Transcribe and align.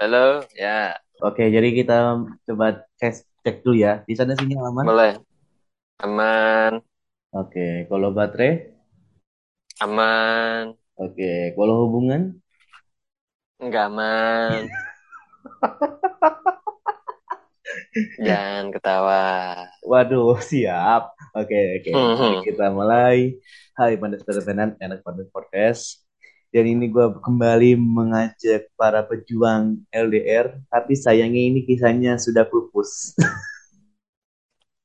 Halo. 0.00 0.42
Ya, 0.54 1.00
Oke, 1.26 1.42
jadi 1.54 1.68
kita 1.78 1.94
coba 2.48 2.66
cek 3.00 3.12
cek 3.44 3.56
dulu 3.64 3.76
ya. 3.84 3.92
Di 4.08 4.14
sana 4.18 4.32
sini 4.40 4.54
aman? 4.68 4.86
boleh. 4.86 5.12
Aman, 6.04 6.74
Oke, 7.40 7.66
kalau 7.90 8.10
baterai? 8.18 8.52
aman, 9.84 10.66
Oke, 11.04 11.30
kalau 11.56 11.76
hubungan? 11.90 12.22
enggak 13.62 13.84
aman. 13.90 14.62
Jangan 18.26 18.64
ketawa. 18.74 19.20
Waduh, 19.90 20.36
siap. 20.50 21.02
Oke, 21.36 21.56
oke. 21.80 21.92
Mari 22.18 22.34
Hmm, 22.34 22.44
kita 22.44 22.64
mulai. 22.78 23.18
Hai, 23.78 23.92
Pandas 24.00 24.22
Tenan, 24.48 24.70
enak 24.84 24.98
Pandas 25.04 25.28
Podcast. 25.34 25.82
Dan 26.50 26.66
ini 26.66 26.90
gue 26.90 27.14
kembali 27.22 27.78
mengajak 27.78 28.74
para 28.74 29.06
pejuang 29.06 29.86
LDR, 29.94 30.58
tapi 30.66 30.98
sayangnya 30.98 31.42
ini 31.46 31.62
kisahnya 31.62 32.18
sudah 32.18 32.42
pupus. 32.42 33.14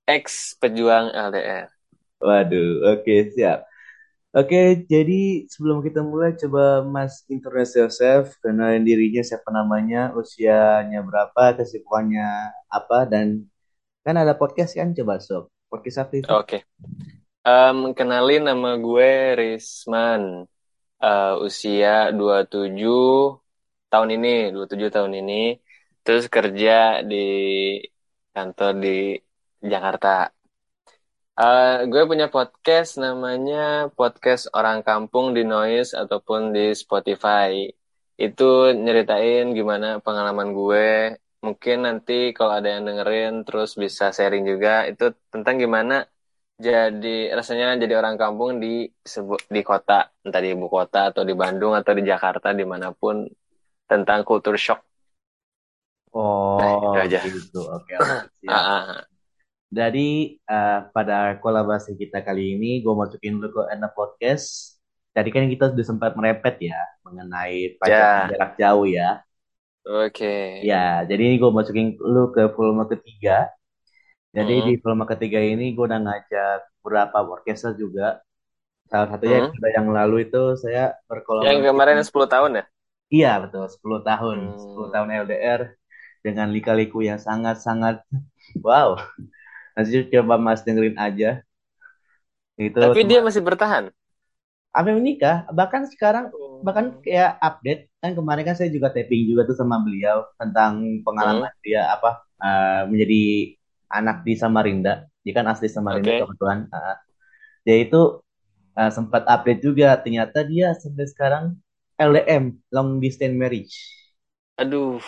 ex 0.06 0.54
pejuang 0.62 1.10
LDR. 1.10 1.74
Waduh, 2.22 2.94
oke, 2.94 3.34
siap. 3.34 3.66
Oke, 4.36 4.86
jadi 4.86 5.48
sebelum 5.48 5.80
kita 5.80 6.04
mulai, 6.06 6.36
coba 6.38 6.84
Mas 6.84 7.24
introduce 7.32 7.80
yourself, 7.80 8.36
kenalin 8.44 8.84
dirinya, 8.84 9.24
siapa 9.24 9.48
namanya, 9.50 10.12
usianya 10.12 11.02
berapa, 11.02 11.56
kesibukannya 11.56 12.52
apa, 12.68 13.08
dan 13.08 13.48
kan 14.04 14.20
ada 14.20 14.36
podcast 14.38 14.76
kan, 14.76 14.94
coba 14.94 15.18
sok. 15.18 15.50
Podcast 15.72 15.98
apa 16.04 16.14
itu? 16.20 16.30
Oke. 16.30 16.62
Em, 17.42 17.78
kenalin 17.96 18.44
nama 18.46 18.76
gue 18.78 19.12
Risman. 19.40 20.46
Eh, 21.04 21.34
usia 21.46 21.88
27 22.18 23.40
tahun 23.92 24.10
ini, 24.16 24.28
27 24.54 24.92
tahun 24.96 25.14
ini. 25.22 25.34
Terus 26.04 26.24
kerja 26.36 26.72
di 27.10 27.16
kantor 28.36 28.72
di 28.84 28.90
Jakarta. 29.72 30.30
Eh, 31.40 31.68
gue 31.92 32.02
punya 32.10 32.28
podcast 32.36 32.90
namanya 33.06 33.92
Podcast 34.00 34.44
Orang 34.58 34.80
Kampung 34.88 35.26
di 35.36 35.44
Noise 35.44 35.92
ataupun 36.02 36.42
di 36.56 36.72
Spotify. 36.82 37.52
Itu 38.16 38.44
nyeritain 38.84 39.52
gimana 39.58 39.86
pengalaman 40.06 40.50
gue. 40.58 40.86
Mungkin 41.46 41.78
nanti 41.86 42.14
kalau 42.38 42.54
ada 42.58 42.68
yang 42.74 42.84
dengerin 42.88 43.44
terus 43.46 43.70
bisa 43.84 44.04
sharing 44.16 44.44
juga. 44.52 44.88
Itu 44.92 45.04
tentang 45.34 45.56
gimana 45.64 45.94
jadi 46.66 47.08
rasanya 47.38 47.66
jadi 47.84 47.94
orang 48.00 48.16
kampung 48.22 48.52
di 48.64 48.68
sebu- 49.14 49.44
di 49.56 49.62
kota, 49.70 49.94
entah 50.26 50.42
di 50.44 50.50
ibu 50.56 50.68
kota 50.76 50.98
atau 51.12 51.24
di 51.30 51.34
Bandung 51.42 51.74
atau 51.80 51.92
di 51.98 52.04
Jakarta 52.12 52.48
di 52.60 52.64
mana 52.72 52.88
pun 53.00 53.16
tentang 53.92 54.20
culture 54.30 54.60
shock. 54.66 54.80
Nah, 56.58 56.72
Oh, 56.80 56.86
itu 56.86 56.96
aja. 57.06 57.20
gitu. 57.36 57.58
Oke, 57.76 57.94
oke, 58.04 58.24
Ah, 58.48 58.54
siap. 58.56 58.68
ah, 58.76 58.82
ah. 59.00 59.06
Jadi, 59.78 60.00
eh, 60.52 60.78
pada 60.96 61.36
kolaborasi 61.44 61.92
kita 62.02 62.18
kali 62.28 62.56
ini, 62.56 62.68
gue 62.84 62.94
masukin 63.02 63.36
dulu 63.38 63.48
ke 63.56 63.62
Enak 63.76 63.92
Podcast. 63.98 64.78
Tadi 65.16 65.30
kan 65.36 65.48
kita 65.52 65.66
sudah 65.74 65.86
sempat 65.92 66.12
merepet 66.20 66.56
ya, 66.70 66.80
mengenai 67.06 67.76
pacaran 67.80 68.22
Ya, 68.22 68.30
jarak 68.30 68.52
jauh 68.62 68.86
ya. 68.88 69.26
oke. 69.86 70.34
Ya, 70.70 71.04
jadi 71.10 71.22
ini 71.28 71.36
gue 71.42 71.52
masukin 71.58 71.88
lu 72.14 72.32
ke 72.36 72.42
volume 72.56 72.84
ketiga. 72.92 73.52
Jadi 74.38 74.54
di 74.68 74.74
Mm-mm. 74.74 74.82
volume 74.82 75.06
ketiga 75.12 75.40
ini 75.52 75.64
gue 75.76 75.86
udah 75.90 76.00
ngajak 76.06 76.58
beberapa 76.84 77.18
podcaster 77.30 77.72
juga. 77.84 78.04
Salah 78.92 79.08
satunya 79.12 79.38
Mm. 79.38 79.46
episode 79.46 79.74
yang 79.78 79.88
lalu 79.98 80.16
itu 80.28 80.42
saya 80.64 80.84
Yang 81.46 81.58
berkolaborasi. 81.62 81.68
kemarin 81.72 81.98
10 82.08 82.28
tahun 82.34 82.52
ya? 82.60 82.64
Iya 83.16 83.28
betul, 83.44 83.66
10 83.74 84.00
tahun. 84.10 84.38
10 84.62 84.88
Hmm. 84.88 84.94
tahun 84.94 85.10
LDR 85.24 85.62
dengan 86.26 86.48
lika-liku 86.56 87.00
yang 87.10 87.20
sangat-sangat 87.28 87.96
wow. 88.66 88.90
Nanti 89.76 90.08
coba 90.14 90.36
Mas 90.46 90.62
dengerin 90.68 90.98
aja. 91.08 91.30
Itu 92.58 92.80
Tapi 92.80 93.00
dia 93.10 93.20
masih 93.24 93.42
bertahan. 93.44 93.92
sampai 94.76 94.92
menikah. 95.00 95.48
Bahkan 95.50 95.82
sekarang 95.94 96.26
bahkan 96.66 96.86
Oh. 96.92 97.02
kayak 97.06 97.38
update 97.40 97.82
kan 98.02 98.12
kemarin 98.18 98.44
kan 98.48 98.56
saya 98.60 98.70
juga 98.74 98.90
taping 98.96 99.24
juga 99.30 99.42
tuh 99.50 99.56
sama 99.56 99.80
beliau 99.86 100.26
tentang 100.40 100.74
Hmm. 100.84 101.04
pengalaman 101.06 101.52
dia 101.64 101.82
apa 101.96 102.10
eh, 102.44 102.82
menjadi 102.92 103.22
anak 104.00 104.18
di 104.28 104.34
Samarinda. 104.42 104.92
Dia 105.24 105.34
kan 105.38 105.46
asli 105.52 105.68
Samarinda 105.72 106.12
Oke. 106.12 106.18
kebetulan. 106.20 106.60
Eh, 106.76 106.96
dia 107.68 107.78
itu 107.86 107.98
eh, 108.80 108.92
sempat 108.98 109.24
update 109.34 109.62
juga 109.68 109.88
ternyata 110.04 110.40
dia 110.52 110.68
sampai 110.84 111.06
sekarang 111.14 111.46
LDM 112.00 112.46
long 112.76 112.90
distance 113.04 113.36
marriage. 113.42 113.76
Aduh, 114.58 115.00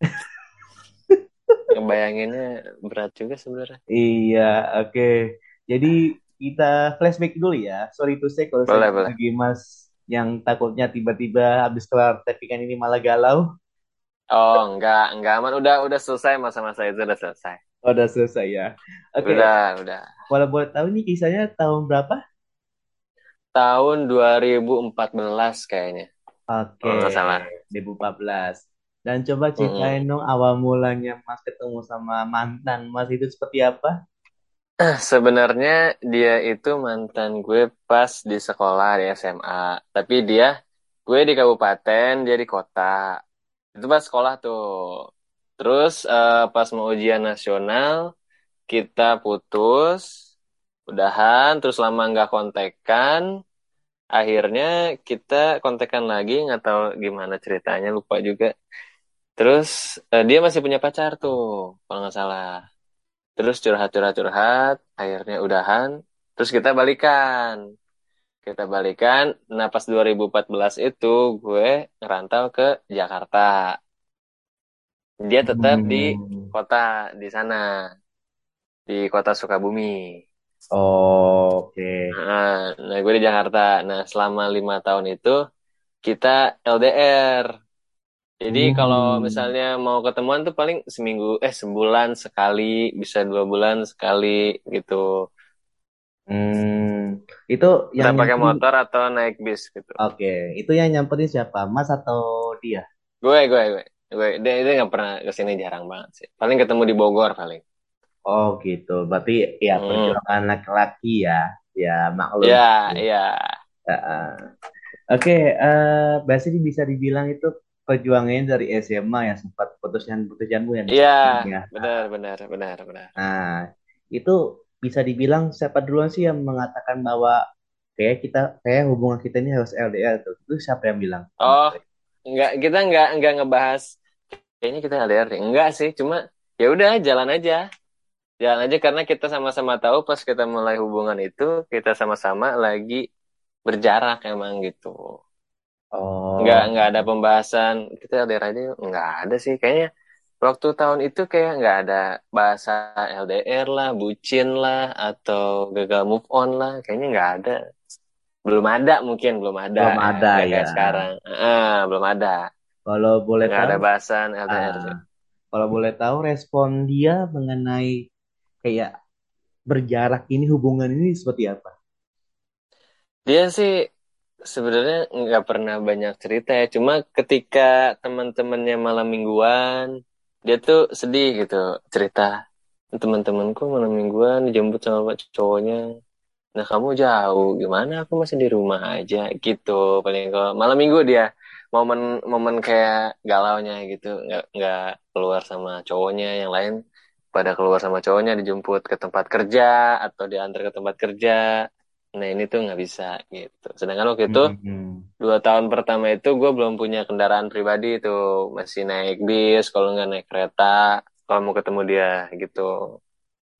ngebayanginnya 1.72 2.46
berat 2.88 3.10
juga 3.20 3.34
sebenarnya. 3.42 3.78
Iya, 3.94 4.40
oke. 4.78 5.00
Jadi 5.70 5.86
kita 6.40 6.62
flashback 6.98 7.32
dulu 7.42 7.54
ya. 7.68 7.74
Sorry 7.96 8.12
to 8.20 8.26
say 8.34 8.44
kalau 8.50 8.66
saya 8.72 8.82
Boleh, 8.82 8.90
boleh. 8.92 9.12
bagi 9.12 9.24
Mas 9.40 9.60
yang 10.14 10.28
takutnya 10.46 10.84
tiba-tiba 10.94 11.42
habis 11.66 11.84
kelar 11.90 12.14
tappingan 12.26 12.62
ini 12.66 12.74
malah 12.82 13.00
galau. 13.06 13.38
Oh, 14.30 14.58
enggak, 14.70 15.02
enggak 15.14 15.32
aman. 15.38 15.52
Udah, 15.60 15.74
udah 15.86 15.98
selesai 16.06 16.34
masa-masa 16.44 16.82
itu 16.90 16.98
udah 17.06 17.18
selesai. 17.22 17.56
Oh, 17.84 17.90
udah 17.94 18.06
selesai 18.14 18.46
ya. 18.58 18.66
Oke, 19.16 19.32
Udah, 19.32 19.76
udah. 19.80 20.02
kalau 20.30 20.46
boleh 20.52 20.68
tahu 20.74 20.86
nih 20.94 21.04
kisahnya 21.08 21.42
tahun 21.58 21.82
berapa? 21.90 22.14
Tahun 23.56 23.98
2014 24.10 25.56
kayaknya, 25.70 26.06
Oke, 26.60 26.82
kalau 26.82 26.94
nggak 26.98 27.14
salah. 27.18 27.42
2014. 27.70 28.56
Dan 29.06 29.18
coba 29.28 29.46
ceritain 29.56 30.02
Mm-mm. 30.02 30.10
dong 30.10 30.22
awal 30.32 30.52
mulanya 30.64 31.12
Mas 31.26 31.40
ketemu 31.46 31.78
sama 31.90 32.16
mantan 32.34 32.80
Mas 32.94 33.08
itu 33.14 33.26
seperti 33.34 33.58
apa? 33.70 33.90
Sebenarnya 35.10 35.70
dia 36.12 36.30
itu 36.50 36.68
mantan 36.86 37.30
gue 37.44 37.60
pas 37.88 38.12
di 38.30 38.36
sekolah 38.48 38.88
di 39.00 39.04
SMA. 39.20 39.52
Tapi 39.94 40.14
dia, 40.28 40.44
gue 41.06 41.18
di 41.28 41.32
kabupaten, 41.38 42.12
dia 42.26 42.36
di 42.42 42.46
kota. 42.54 42.80
Itu 43.76 43.86
pas 43.92 44.02
sekolah 44.08 44.32
tuh. 44.42 44.56
Terus 45.56 45.92
eh, 46.12 46.34
pas 46.54 46.68
mau 46.76 46.86
ujian 46.94 47.22
nasional, 47.30 47.96
kita 48.70 49.02
putus, 49.24 50.02
udahan, 50.90 51.52
terus 51.60 51.78
lama 51.84 52.02
nggak 52.12 52.28
kontekan. 52.34 53.22
Akhirnya 54.16 54.64
kita 55.08 55.34
kontekan 55.64 56.04
lagi, 56.12 56.32
nggak 56.46 56.60
tahu 56.66 56.80
gimana 57.04 57.34
ceritanya, 57.44 57.88
lupa 57.98 58.16
juga. 58.28 58.46
Terus 59.36 59.68
eh, 60.14 60.22
dia 60.28 60.38
masih 60.44 60.60
punya 60.64 60.78
pacar 60.84 61.10
tuh, 61.22 61.38
kalau 61.84 61.98
nggak 62.02 62.16
salah. 62.20 62.46
Terus 63.36 63.56
curhat-curhat-curhat, 63.64 64.76
akhirnya 65.00 65.36
udahan. 65.46 65.90
Terus 66.34 66.50
kita 66.56 66.70
balikan. 66.80 67.56
Kita 68.46 68.62
balikan. 68.74 69.24
Nah, 69.56 69.66
pas 69.74 69.84
2014 69.90 70.74
itu 70.86 71.06
gue 71.44 71.66
ngerantau 72.00 72.44
ke 72.56 72.62
Jakarta. 72.98 73.38
Dia 75.30 75.40
tetap 75.48 75.76
di 75.90 75.96
Hmm. 75.96 76.50
kota 76.52 76.76
di 77.20 77.26
sana, 77.36 77.54
di 78.86 78.94
kota 79.12 79.32
Sukabumi. 79.34 79.82
Oh, 80.70 81.58
oke. 81.74 81.90
Nah, 82.14 82.46
nah, 82.86 82.96
gue 83.04 83.12
di 83.16 83.22
Jakarta. 83.28 83.58
Nah, 83.88 84.00
selama 84.10 84.42
lima 84.56 84.74
tahun 84.84 85.06
itu 85.14 85.28
kita 86.06 86.28
LDR. 86.74 87.46
Jadi 88.42 88.60
kalau 88.78 89.00
Hmm. 89.08 89.26
misalnya 89.26 89.62
mau 89.86 89.98
ketemuan 90.06 90.40
tuh 90.46 90.54
paling 90.60 90.78
seminggu, 90.96 91.26
eh 91.46 91.54
sebulan 91.62 92.10
sekali, 92.24 92.62
bisa 93.02 93.18
dua 93.30 93.42
bulan 93.52 93.76
sekali 93.92 94.26
gitu. 94.74 94.94
Hmm. 96.26 97.22
Itu 97.52 97.66
yang 98.00 98.12
Entah 98.12 98.14
pakai 98.18 98.36
motor 98.44 98.72
atau 98.82 99.02
naik 99.16 99.34
bis 99.46 99.62
gitu. 99.74 99.94
oke. 100.04 100.30
Itu 100.60 100.70
yang 100.78 100.88
nyamperin 100.94 101.28
siapa? 101.34 101.60
Mas 101.74 101.88
atau 101.96 102.20
dia? 102.62 102.82
Gue, 103.22 103.48
gue, 103.48 103.62
gue. 103.72 103.95
Gue, 104.16 104.28
dia, 104.44 104.52
dia 104.64 104.72
nggak 104.78 104.92
pernah 104.94 105.10
ke 105.26 105.32
sini 105.36 105.52
jarang 105.62 105.84
banget 105.92 106.10
sih. 106.18 106.28
Paling 106.40 106.56
ketemu 106.60 106.82
di 106.90 106.94
Bogor 107.00 107.30
paling. 107.40 107.60
Oh 108.26 108.48
gitu. 108.64 108.92
Berarti 109.10 109.32
ya 109.62 109.74
Hmm. 109.78 109.86
perjuangan 109.86 110.42
laki-laki 110.50 111.12
ya. 111.28 111.40
Ya 111.76 112.10
maklum. 112.18 112.48
Ya, 112.48 112.92
ya. 112.96 113.38
Heeh. 113.86 114.26
Oke, 115.14 115.34
eh 115.54 116.14
bisa 116.66 116.82
dibilang 116.82 117.26
itu 117.30 117.46
perjuangannya 117.86 118.42
dari 118.50 118.66
SMA 118.82 119.30
ya 119.30 119.34
sempat 119.38 119.78
putusnya 119.78 120.18
putusnya 120.26 120.58
ya 120.58 120.82
di 120.82 120.94
Iya, 120.98 121.06
ya. 121.46 121.60
benar, 121.70 122.02
benar, 122.10 122.38
benar, 122.50 122.76
benar. 122.88 123.08
Nah, 123.14 123.70
itu 124.10 124.34
bisa 124.82 125.00
dibilang 125.06 125.54
siapa 125.54 125.78
duluan 125.86 126.10
sih 126.10 126.26
yang 126.26 126.42
mengatakan 126.42 127.00
bahwa 127.06 127.46
kayak 127.94 128.16
kita 128.26 128.40
kayak 128.66 128.90
hubungan 128.90 129.18
kita 129.22 129.38
ini 129.38 129.50
harus 129.54 129.72
LDR 129.72 130.18
tuh. 130.26 130.34
Itu 130.42 130.54
siapa 130.58 130.90
yang 130.90 130.98
bilang? 130.98 131.24
Oh, 131.38 131.70
nggak, 132.26 132.50
kita 132.62 132.78
nggak, 132.90 133.08
nggak 133.22 133.32
ngebahas. 133.40 133.84
Kayaknya 134.58 134.80
kita 134.84 134.94
LDR 135.06 135.26
deh. 135.32 135.40
Enggak 135.46 135.68
sih, 135.78 135.90
cuma 135.98 136.16
ya 136.60 136.66
udah 136.74 136.88
jalan 137.08 137.28
aja. 137.34 137.52
Jalan 138.42 138.60
aja 138.64 138.76
karena 138.84 139.02
kita 139.10 139.26
sama-sama 139.34 139.72
tahu 139.82 139.98
pas 140.08 140.20
kita 140.28 140.44
mulai 140.54 140.76
hubungan 140.82 141.18
itu 141.26 141.44
kita 141.72 141.90
sama-sama 142.00 142.46
lagi 142.64 142.94
berjarak 143.66 144.18
emang 144.32 144.52
gitu. 144.66 144.88
nggak 146.40 146.60
Oh, 146.60 146.70
nggak 146.70 146.86
ada 146.90 147.00
pembahasan. 147.08 147.74
Kita 148.00 148.12
LDR 148.24 148.44
aja 148.50 148.60
nggak 148.88 149.06
ada 149.20 149.34
sih. 149.44 149.54
Kayaknya 149.60 149.86
waktu 150.44 150.66
tahun 150.78 151.00
itu 151.06 151.20
kayak 151.32 151.50
nggak 151.58 151.76
ada 151.82 151.94
bahasa 152.36 152.70
LDR 153.22 153.66
lah 153.76 153.88
bucin 154.00 154.48
lah 154.62 154.80
atau 155.08 155.72
gagal 155.76 156.02
move 156.10 156.26
on 156.38 156.48
lah. 156.60 156.72
Kayaknya 156.84 157.06
nggak 157.14 157.30
ada. 157.36 157.50
Belum 158.46 158.66
ada 158.76 158.92
mungkin 159.08 159.32
belum 159.40 159.56
ada. 159.66 159.80
Belum 159.80 160.00
ada 160.10 160.28
nggak 160.46 160.64
ya. 160.64 160.64
sekarang. 160.70 161.10
Ah 161.26 161.76
belum 161.88 162.04
ada 162.12 162.55
Kalau 162.86 163.14
boleh 163.28 163.48
nggak 163.48 163.58
tahu, 163.58 163.72
ada 163.72 163.76
bahasan 163.84 164.28
LDR 164.46 164.76
sih 164.84 164.96
kalau 165.50 165.66
boleh 165.74 165.92
tahu 166.02 166.16
respon 166.28 166.70
dia 166.90 167.14
mengenai 167.34 167.90
kayak 168.62 168.90
berjarak 169.70 170.22
ini 170.34 170.46
hubungan 170.52 170.90
ini 170.96 171.10
seperti 171.20 171.44
apa? 171.54 171.70
dia 173.26 173.40
sih 173.56 173.70
sebenarnya 174.54 174.96
nggak 175.20 175.42
pernah 175.48 175.74
banyak 175.88 176.12
cerita 176.22 176.50
ya 176.60 176.64
cuma 176.74 176.92
ketika 177.16 177.60
teman-temannya 178.02 178.74
malam 178.86 179.06
mingguan 179.14 179.86
dia 180.46 180.56
tuh 180.66 180.78
sedih 181.00 181.26
gitu 181.40 181.56
cerita 181.94 182.22
teman-temanku 183.02 183.62
malam 183.74 183.90
mingguan 183.98 184.38
dijemput 184.46 184.80
sama 184.86 185.12
cowoknya 185.36 185.76
Nah 186.56 186.66
kamu 186.72 186.88
jauh, 187.02 187.48
gimana? 187.62 187.92
Aku 188.02 188.14
masih 188.22 188.36
di 188.42 188.48
rumah 188.56 188.80
aja 188.96 189.16
gitu. 189.44 189.72
Paling 190.04 190.24
kalau 190.34 190.50
malam 190.60 190.76
minggu 190.82 190.98
dia 191.10 191.22
momen 191.74 192.00
momen 192.32 192.56
kayak 192.66 192.96
galaunya 193.30 193.72
gitu, 193.90 194.06
nggak 194.26 194.42
nggak 194.56 194.78
keluar 195.12 195.40
sama 195.50 195.70
cowoknya, 195.88 196.26
yang 196.40 196.50
lain 196.56 196.72
pada 197.34 197.50
keluar 197.56 197.78
sama 197.84 197.98
cowoknya 198.04 198.32
dijemput 198.40 198.80
ke 198.90 198.96
tempat 199.02 199.24
kerja 199.34 199.62
atau 200.06 200.24
diantar 200.32 200.60
ke 200.68 200.72
tempat 200.76 200.94
kerja. 201.02 201.30
Nah 202.16 202.26
ini 202.32 202.42
tuh 202.50 202.58
nggak 202.64 202.78
bisa 202.84 203.02
gitu. 203.34 203.66
Sedangkan 203.78 204.06
waktu 204.10 204.24
itu 204.30 204.40
Hmm. 204.62 205.08
dua 205.22 205.36
tahun 205.46 205.66
pertama 205.72 206.06
itu 206.14 206.28
gue 206.40 206.50
belum 206.56 206.74
punya 206.80 206.98
kendaraan 207.08 207.48
pribadi 207.52 207.86
itu 207.98 208.08
masih 208.58 208.82
naik 208.90 209.16
bis, 209.28 209.64
kalau 209.74 209.88
nggak 209.94 210.08
naik 210.12 210.26
kereta, 210.30 210.64
kalau 211.26 211.40
mau 211.44 211.54
ketemu 211.58 211.80
dia 211.90 212.06
gitu. 212.42 212.60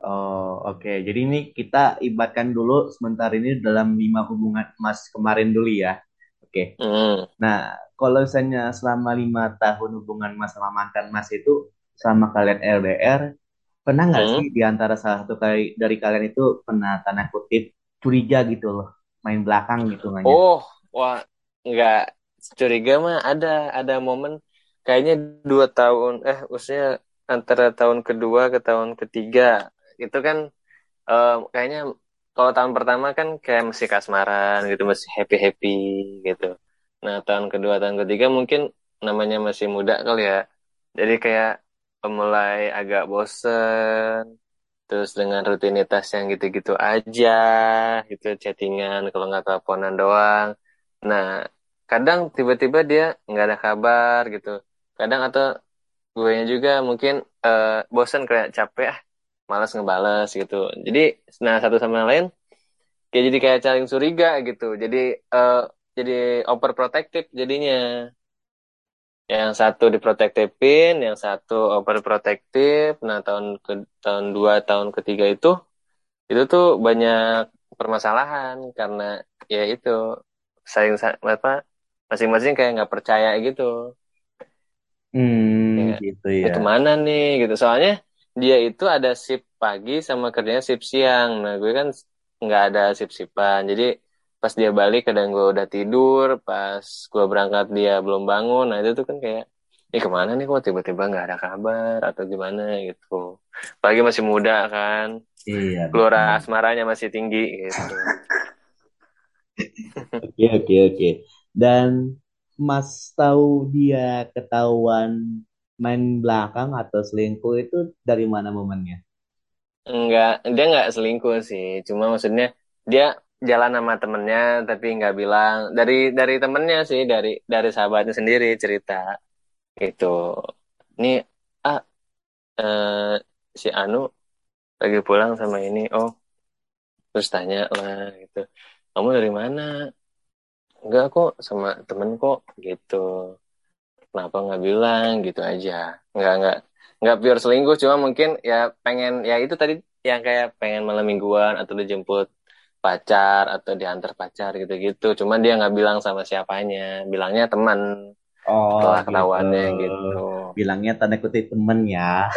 Oh, 0.06 0.60
oke. 0.70 0.92
Jadi 1.06 1.18
ini 1.26 1.38
kita 1.58 1.98
ibatkan 2.08 2.48
dulu 2.56 2.92
sebentar 2.94 3.30
ini 3.38 3.58
dalam 3.64 3.96
lima 4.02 4.20
hubungan 4.28 4.66
Mas 4.84 5.08
kemarin 5.14 5.50
dulu 5.56 5.68
ya. 5.72 5.92
Oke. 6.56 6.78
Hmm. 6.78 7.26
Nah, 7.42 7.56
kalau 8.00 8.20
misalnya 8.26 8.60
selama 8.78 9.10
lima 9.20 9.44
tahun 9.62 9.90
hubungan 10.02 10.32
Mas 10.40 10.52
sama 10.56 10.70
mantan 10.78 11.06
Mas 11.14 11.28
itu, 11.32 11.68
selama 12.00 12.26
kalian 12.34 12.60
LDR, 12.64 13.22
pernah 13.84 14.04
nggak 14.10 14.26
sih 14.32 14.44
Hmm. 14.44 14.56
di 14.56 14.60
antara 14.70 14.94
salah 15.00 15.18
satu 15.24 15.34
kali 15.42 15.76
dari 15.82 15.96
kalian 16.02 16.24
itu 16.32 16.42
pernah 16.66 17.00
tanda 17.04 17.24
kutip 17.32 17.62
curiga 18.02 18.38
gitu 18.52 18.68
loh, 18.76 18.88
main 19.24 19.40
belakang 19.46 19.80
gitu 19.92 20.06
nggaknya? 20.12 20.38
Oh, 20.38 20.54
wah, 20.96 21.16
nggak 21.68 21.94
curiga 22.58 22.92
mah 23.04 23.16
ada 23.30 23.46
ada 23.78 23.92
momen 24.06 24.32
kayaknya 24.84 25.12
dua 25.50 25.66
tahun 25.76 26.12
eh 26.28 26.38
usia 26.56 26.80
antara 27.32 27.64
tahun 27.78 27.98
kedua 28.08 28.42
ke 28.54 28.58
tahun 28.66 28.90
ketiga 29.00 29.42
itu 30.02 30.16
kan 30.26 30.36
eh, 31.10 31.30
kayaknya 31.52 31.78
kalau 32.36 32.50
tahun 32.56 32.72
pertama 32.76 33.06
kan 33.18 33.28
kayak 33.44 33.62
masih 33.70 33.88
kasmaran 33.92 34.58
gitu 34.70 34.82
masih 34.92 35.08
happy 35.16 35.36
happy 35.44 35.68
gitu. 36.28 36.44
Nah 37.04 37.16
tahun 37.26 37.46
kedua 37.52 37.74
tahun 37.82 37.96
ketiga 38.02 38.26
mungkin 38.36 38.60
namanya 39.06 39.36
masih 39.46 39.66
muda 39.76 39.92
kali 40.06 40.20
ya, 40.30 40.36
jadi 40.98 41.12
kayak 41.24 41.48
mulai 42.18 42.58
agak 42.78 43.02
bosen 43.12 44.24
Terus 44.90 45.10
dengan 45.20 45.42
rutinitas 45.50 46.04
yang 46.14 46.24
gitu-gitu 46.32 46.72
aja, 46.90 47.28
gitu 48.10 48.26
chattingan 48.42 49.00
kalau 49.12 49.24
nggak 49.30 49.44
teleponan 49.46 49.92
doang. 50.00 50.48
Nah, 51.08 51.24
kadang 51.90 52.20
tiba-tiba 52.36 52.78
dia 52.90 53.02
nggak 53.28 53.44
ada 53.46 53.56
kabar 53.64 54.22
gitu. 54.34 54.48
Kadang 54.98 55.20
atau 55.26 55.42
gue 56.16 56.32
juga 56.52 56.70
mungkin 56.88 57.14
eh, 57.46 57.66
bosan 57.94 58.22
kayak 58.30 58.48
capek 58.56 58.86
ah, 58.94 58.98
malas 59.50 59.70
ngebales 59.74 60.28
gitu. 60.40 60.54
Jadi, 60.86 61.00
nah 61.44 61.56
satu 61.62 61.76
sama 61.82 61.98
lain 62.10 62.24
kayak 63.10 63.24
jadi 63.28 63.38
kayak 63.44 63.60
saling 63.66 63.86
curiga 63.92 64.26
gitu. 64.48 64.64
Jadi 64.82 64.96
eh, 65.36 65.56
jadi 65.98 66.12
overprotective 66.52 67.26
jadinya. 67.40 67.74
Yang 69.32 69.50
satu 69.60 69.84
diprotektifin, 69.94 70.92
yang 71.06 71.16
satu 71.24 71.54
overprotective. 71.76 72.92
Nah, 73.08 73.18
tahun 73.26 73.46
ke 73.64 73.72
tahun 74.04 74.24
dua 74.36 74.52
tahun 74.68 74.88
ketiga 74.96 75.24
itu 75.34 75.48
itu 76.30 76.42
tuh 76.52 76.64
banyak 76.86 77.18
permasalahan 77.80 78.56
karena 78.78 79.02
ya 79.54 79.60
itu 79.72 79.88
saling 80.74 80.94
sa- 81.02 81.18
apa 81.34 81.50
masing-masing 82.10 82.52
kayak 82.58 82.70
nggak 82.76 82.92
percaya 82.94 83.28
gitu 83.46 83.62
Hmm, 85.14 85.74
kayak 85.74 85.92
gitu 86.02 86.26
ya. 86.44 86.52
ke 86.54 86.60
mana 86.68 86.88
nih 87.04 87.20
gitu 87.42 87.54
soalnya 87.62 87.90
dia 88.40 88.56
itu 88.66 88.84
ada 88.96 89.08
shift 89.24 89.46
pagi 89.62 89.92
sama 90.08 90.26
kerjanya 90.34 90.62
shift 90.68 90.84
siang. 90.92 91.30
Nah 91.44 91.54
gue 91.62 91.70
kan 91.78 91.88
nggak 92.44 92.62
ada 92.66 92.80
shift 92.96 93.12
shiftan 93.18 93.60
jadi 93.70 93.84
pas 94.40 94.52
dia 94.60 94.70
balik 94.80 95.00
kadang 95.08 95.28
gue 95.34 95.44
udah 95.52 95.66
tidur 95.74 96.26
pas 96.46 96.86
gue 97.12 97.24
berangkat 97.30 97.64
dia 97.76 97.92
belum 98.04 98.22
bangun. 98.30 98.64
Nah 98.70 98.76
itu 98.80 98.90
tuh 98.98 99.04
kan 99.08 99.16
kayak 99.24 99.42
ini 99.90 99.98
ke 100.04 100.08
mana 100.16 100.30
nih 100.36 100.44
kok 100.50 100.60
tiba-tiba 100.66 101.02
nggak 101.10 101.24
ada 101.26 101.36
kabar 101.44 101.98
atau 102.08 102.22
gimana? 102.32 102.60
Gitu. 102.86 103.14
Pagi 103.82 104.00
masih 104.08 104.24
muda 104.30 104.52
kan. 104.74 105.08
Iya, 105.46 105.90
keluar 105.90 106.12
asmaranya 106.36 106.82
masih 106.92 107.08
tinggi 107.14 107.38
gitu. 107.64 107.92
Oke, 110.24 110.44
oke, 110.52 110.74
oke. 110.92 111.08
Dan 111.52 112.16
Mas 112.56 113.12
tahu 113.16 113.68
dia 113.72 114.24
ketahuan 114.32 115.44
main 115.84 116.02
belakang 116.22 116.70
atau 116.82 117.00
selingkuh 117.08 117.54
itu 117.64 117.76
dari 118.08 118.24
mana 118.34 118.48
momennya? 118.58 118.98
Enggak, 119.88 120.28
dia 120.54 120.64
nggak 120.70 120.86
selingkuh 120.94 121.36
sih. 121.50 121.64
Cuma 121.88 122.04
maksudnya 122.12 122.44
dia 122.90 123.02
jalan 123.48 123.70
sama 123.76 123.92
temennya 124.00 124.38
tapi 124.68 124.86
nggak 124.96 125.14
bilang 125.20 125.56
dari 125.78 125.92
dari 126.18 126.32
temennya 126.42 126.76
sih 126.90 127.00
dari 127.12 127.28
dari 127.52 127.68
sahabatnya 127.76 128.14
sendiri 128.18 128.46
cerita 128.62 128.92
gitu. 129.82 130.04
Ini 130.98 131.08
ah 131.66 131.78
eh, 132.60 133.14
si 133.62 133.68
Anu 133.80 133.98
lagi 134.82 134.98
pulang 135.08 135.32
sama 135.40 135.58
ini. 135.68 135.80
Oh, 135.96 136.08
terus 137.10 137.28
tanya 137.34 137.56
lah 137.76 137.92
gitu. 138.22 138.38
Kamu 138.92 139.08
dari 139.16 139.30
mana? 139.40 139.60
Enggak 140.84 141.04
kok 141.14 141.30
sama 141.46 141.68
temen 141.88 142.10
kok 142.22 142.38
gitu. 142.66 142.94
Kenapa 144.10 144.36
nggak 144.44 144.60
bilang 144.66 145.10
gitu 145.26 145.40
aja? 145.50 145.72
Nggak 146.16 146.32
nggak 146.38 146.54
nggak 147.00 147.16
pure 147.20 147.38
selingkuh. 147.42 147.76
Cuma 147.82 147.94
mungkin 148.04 148.28
ya 148.50 148.54
pengen 148.84 149.12
ya 149.30 149.34
itu 149.44 149.54
tadi 149.62 149.72
yang 150.08 150.20
kayak 150.26 150.44
pengen 150.60 150.82
malam 150.88 151.04
mingguan 151.10 151.52
atau 151.60 151.74
dijemput 151.80 152.26
pacar 152.82 153.44
atau 153.54 153.72
diantar 153.80 154.12
pacar 154.20 154.50
gitu-gitu. 154.60 155.06
Cuman 155.20 155.38
dia 155.44 155.52
nggak 155.58 155.74
bilang 155.78 155.98
sama 156.06 156.22
siapanya, 156.30 156.78
bilangnya 157.12 157.44
teman 157.52 157.80
Oh, 158.46 158.70
setelah 158.70 159.00
gitu. 159.06 159.06
ketahuannya 159.06 159.62
gitu. 159.82 160.14
Bilangnya 160.56 160.92
tanda 160.98 161.16
kutip 161.22 161.44
temen 161.52 161.78
ya. 161.94 162.30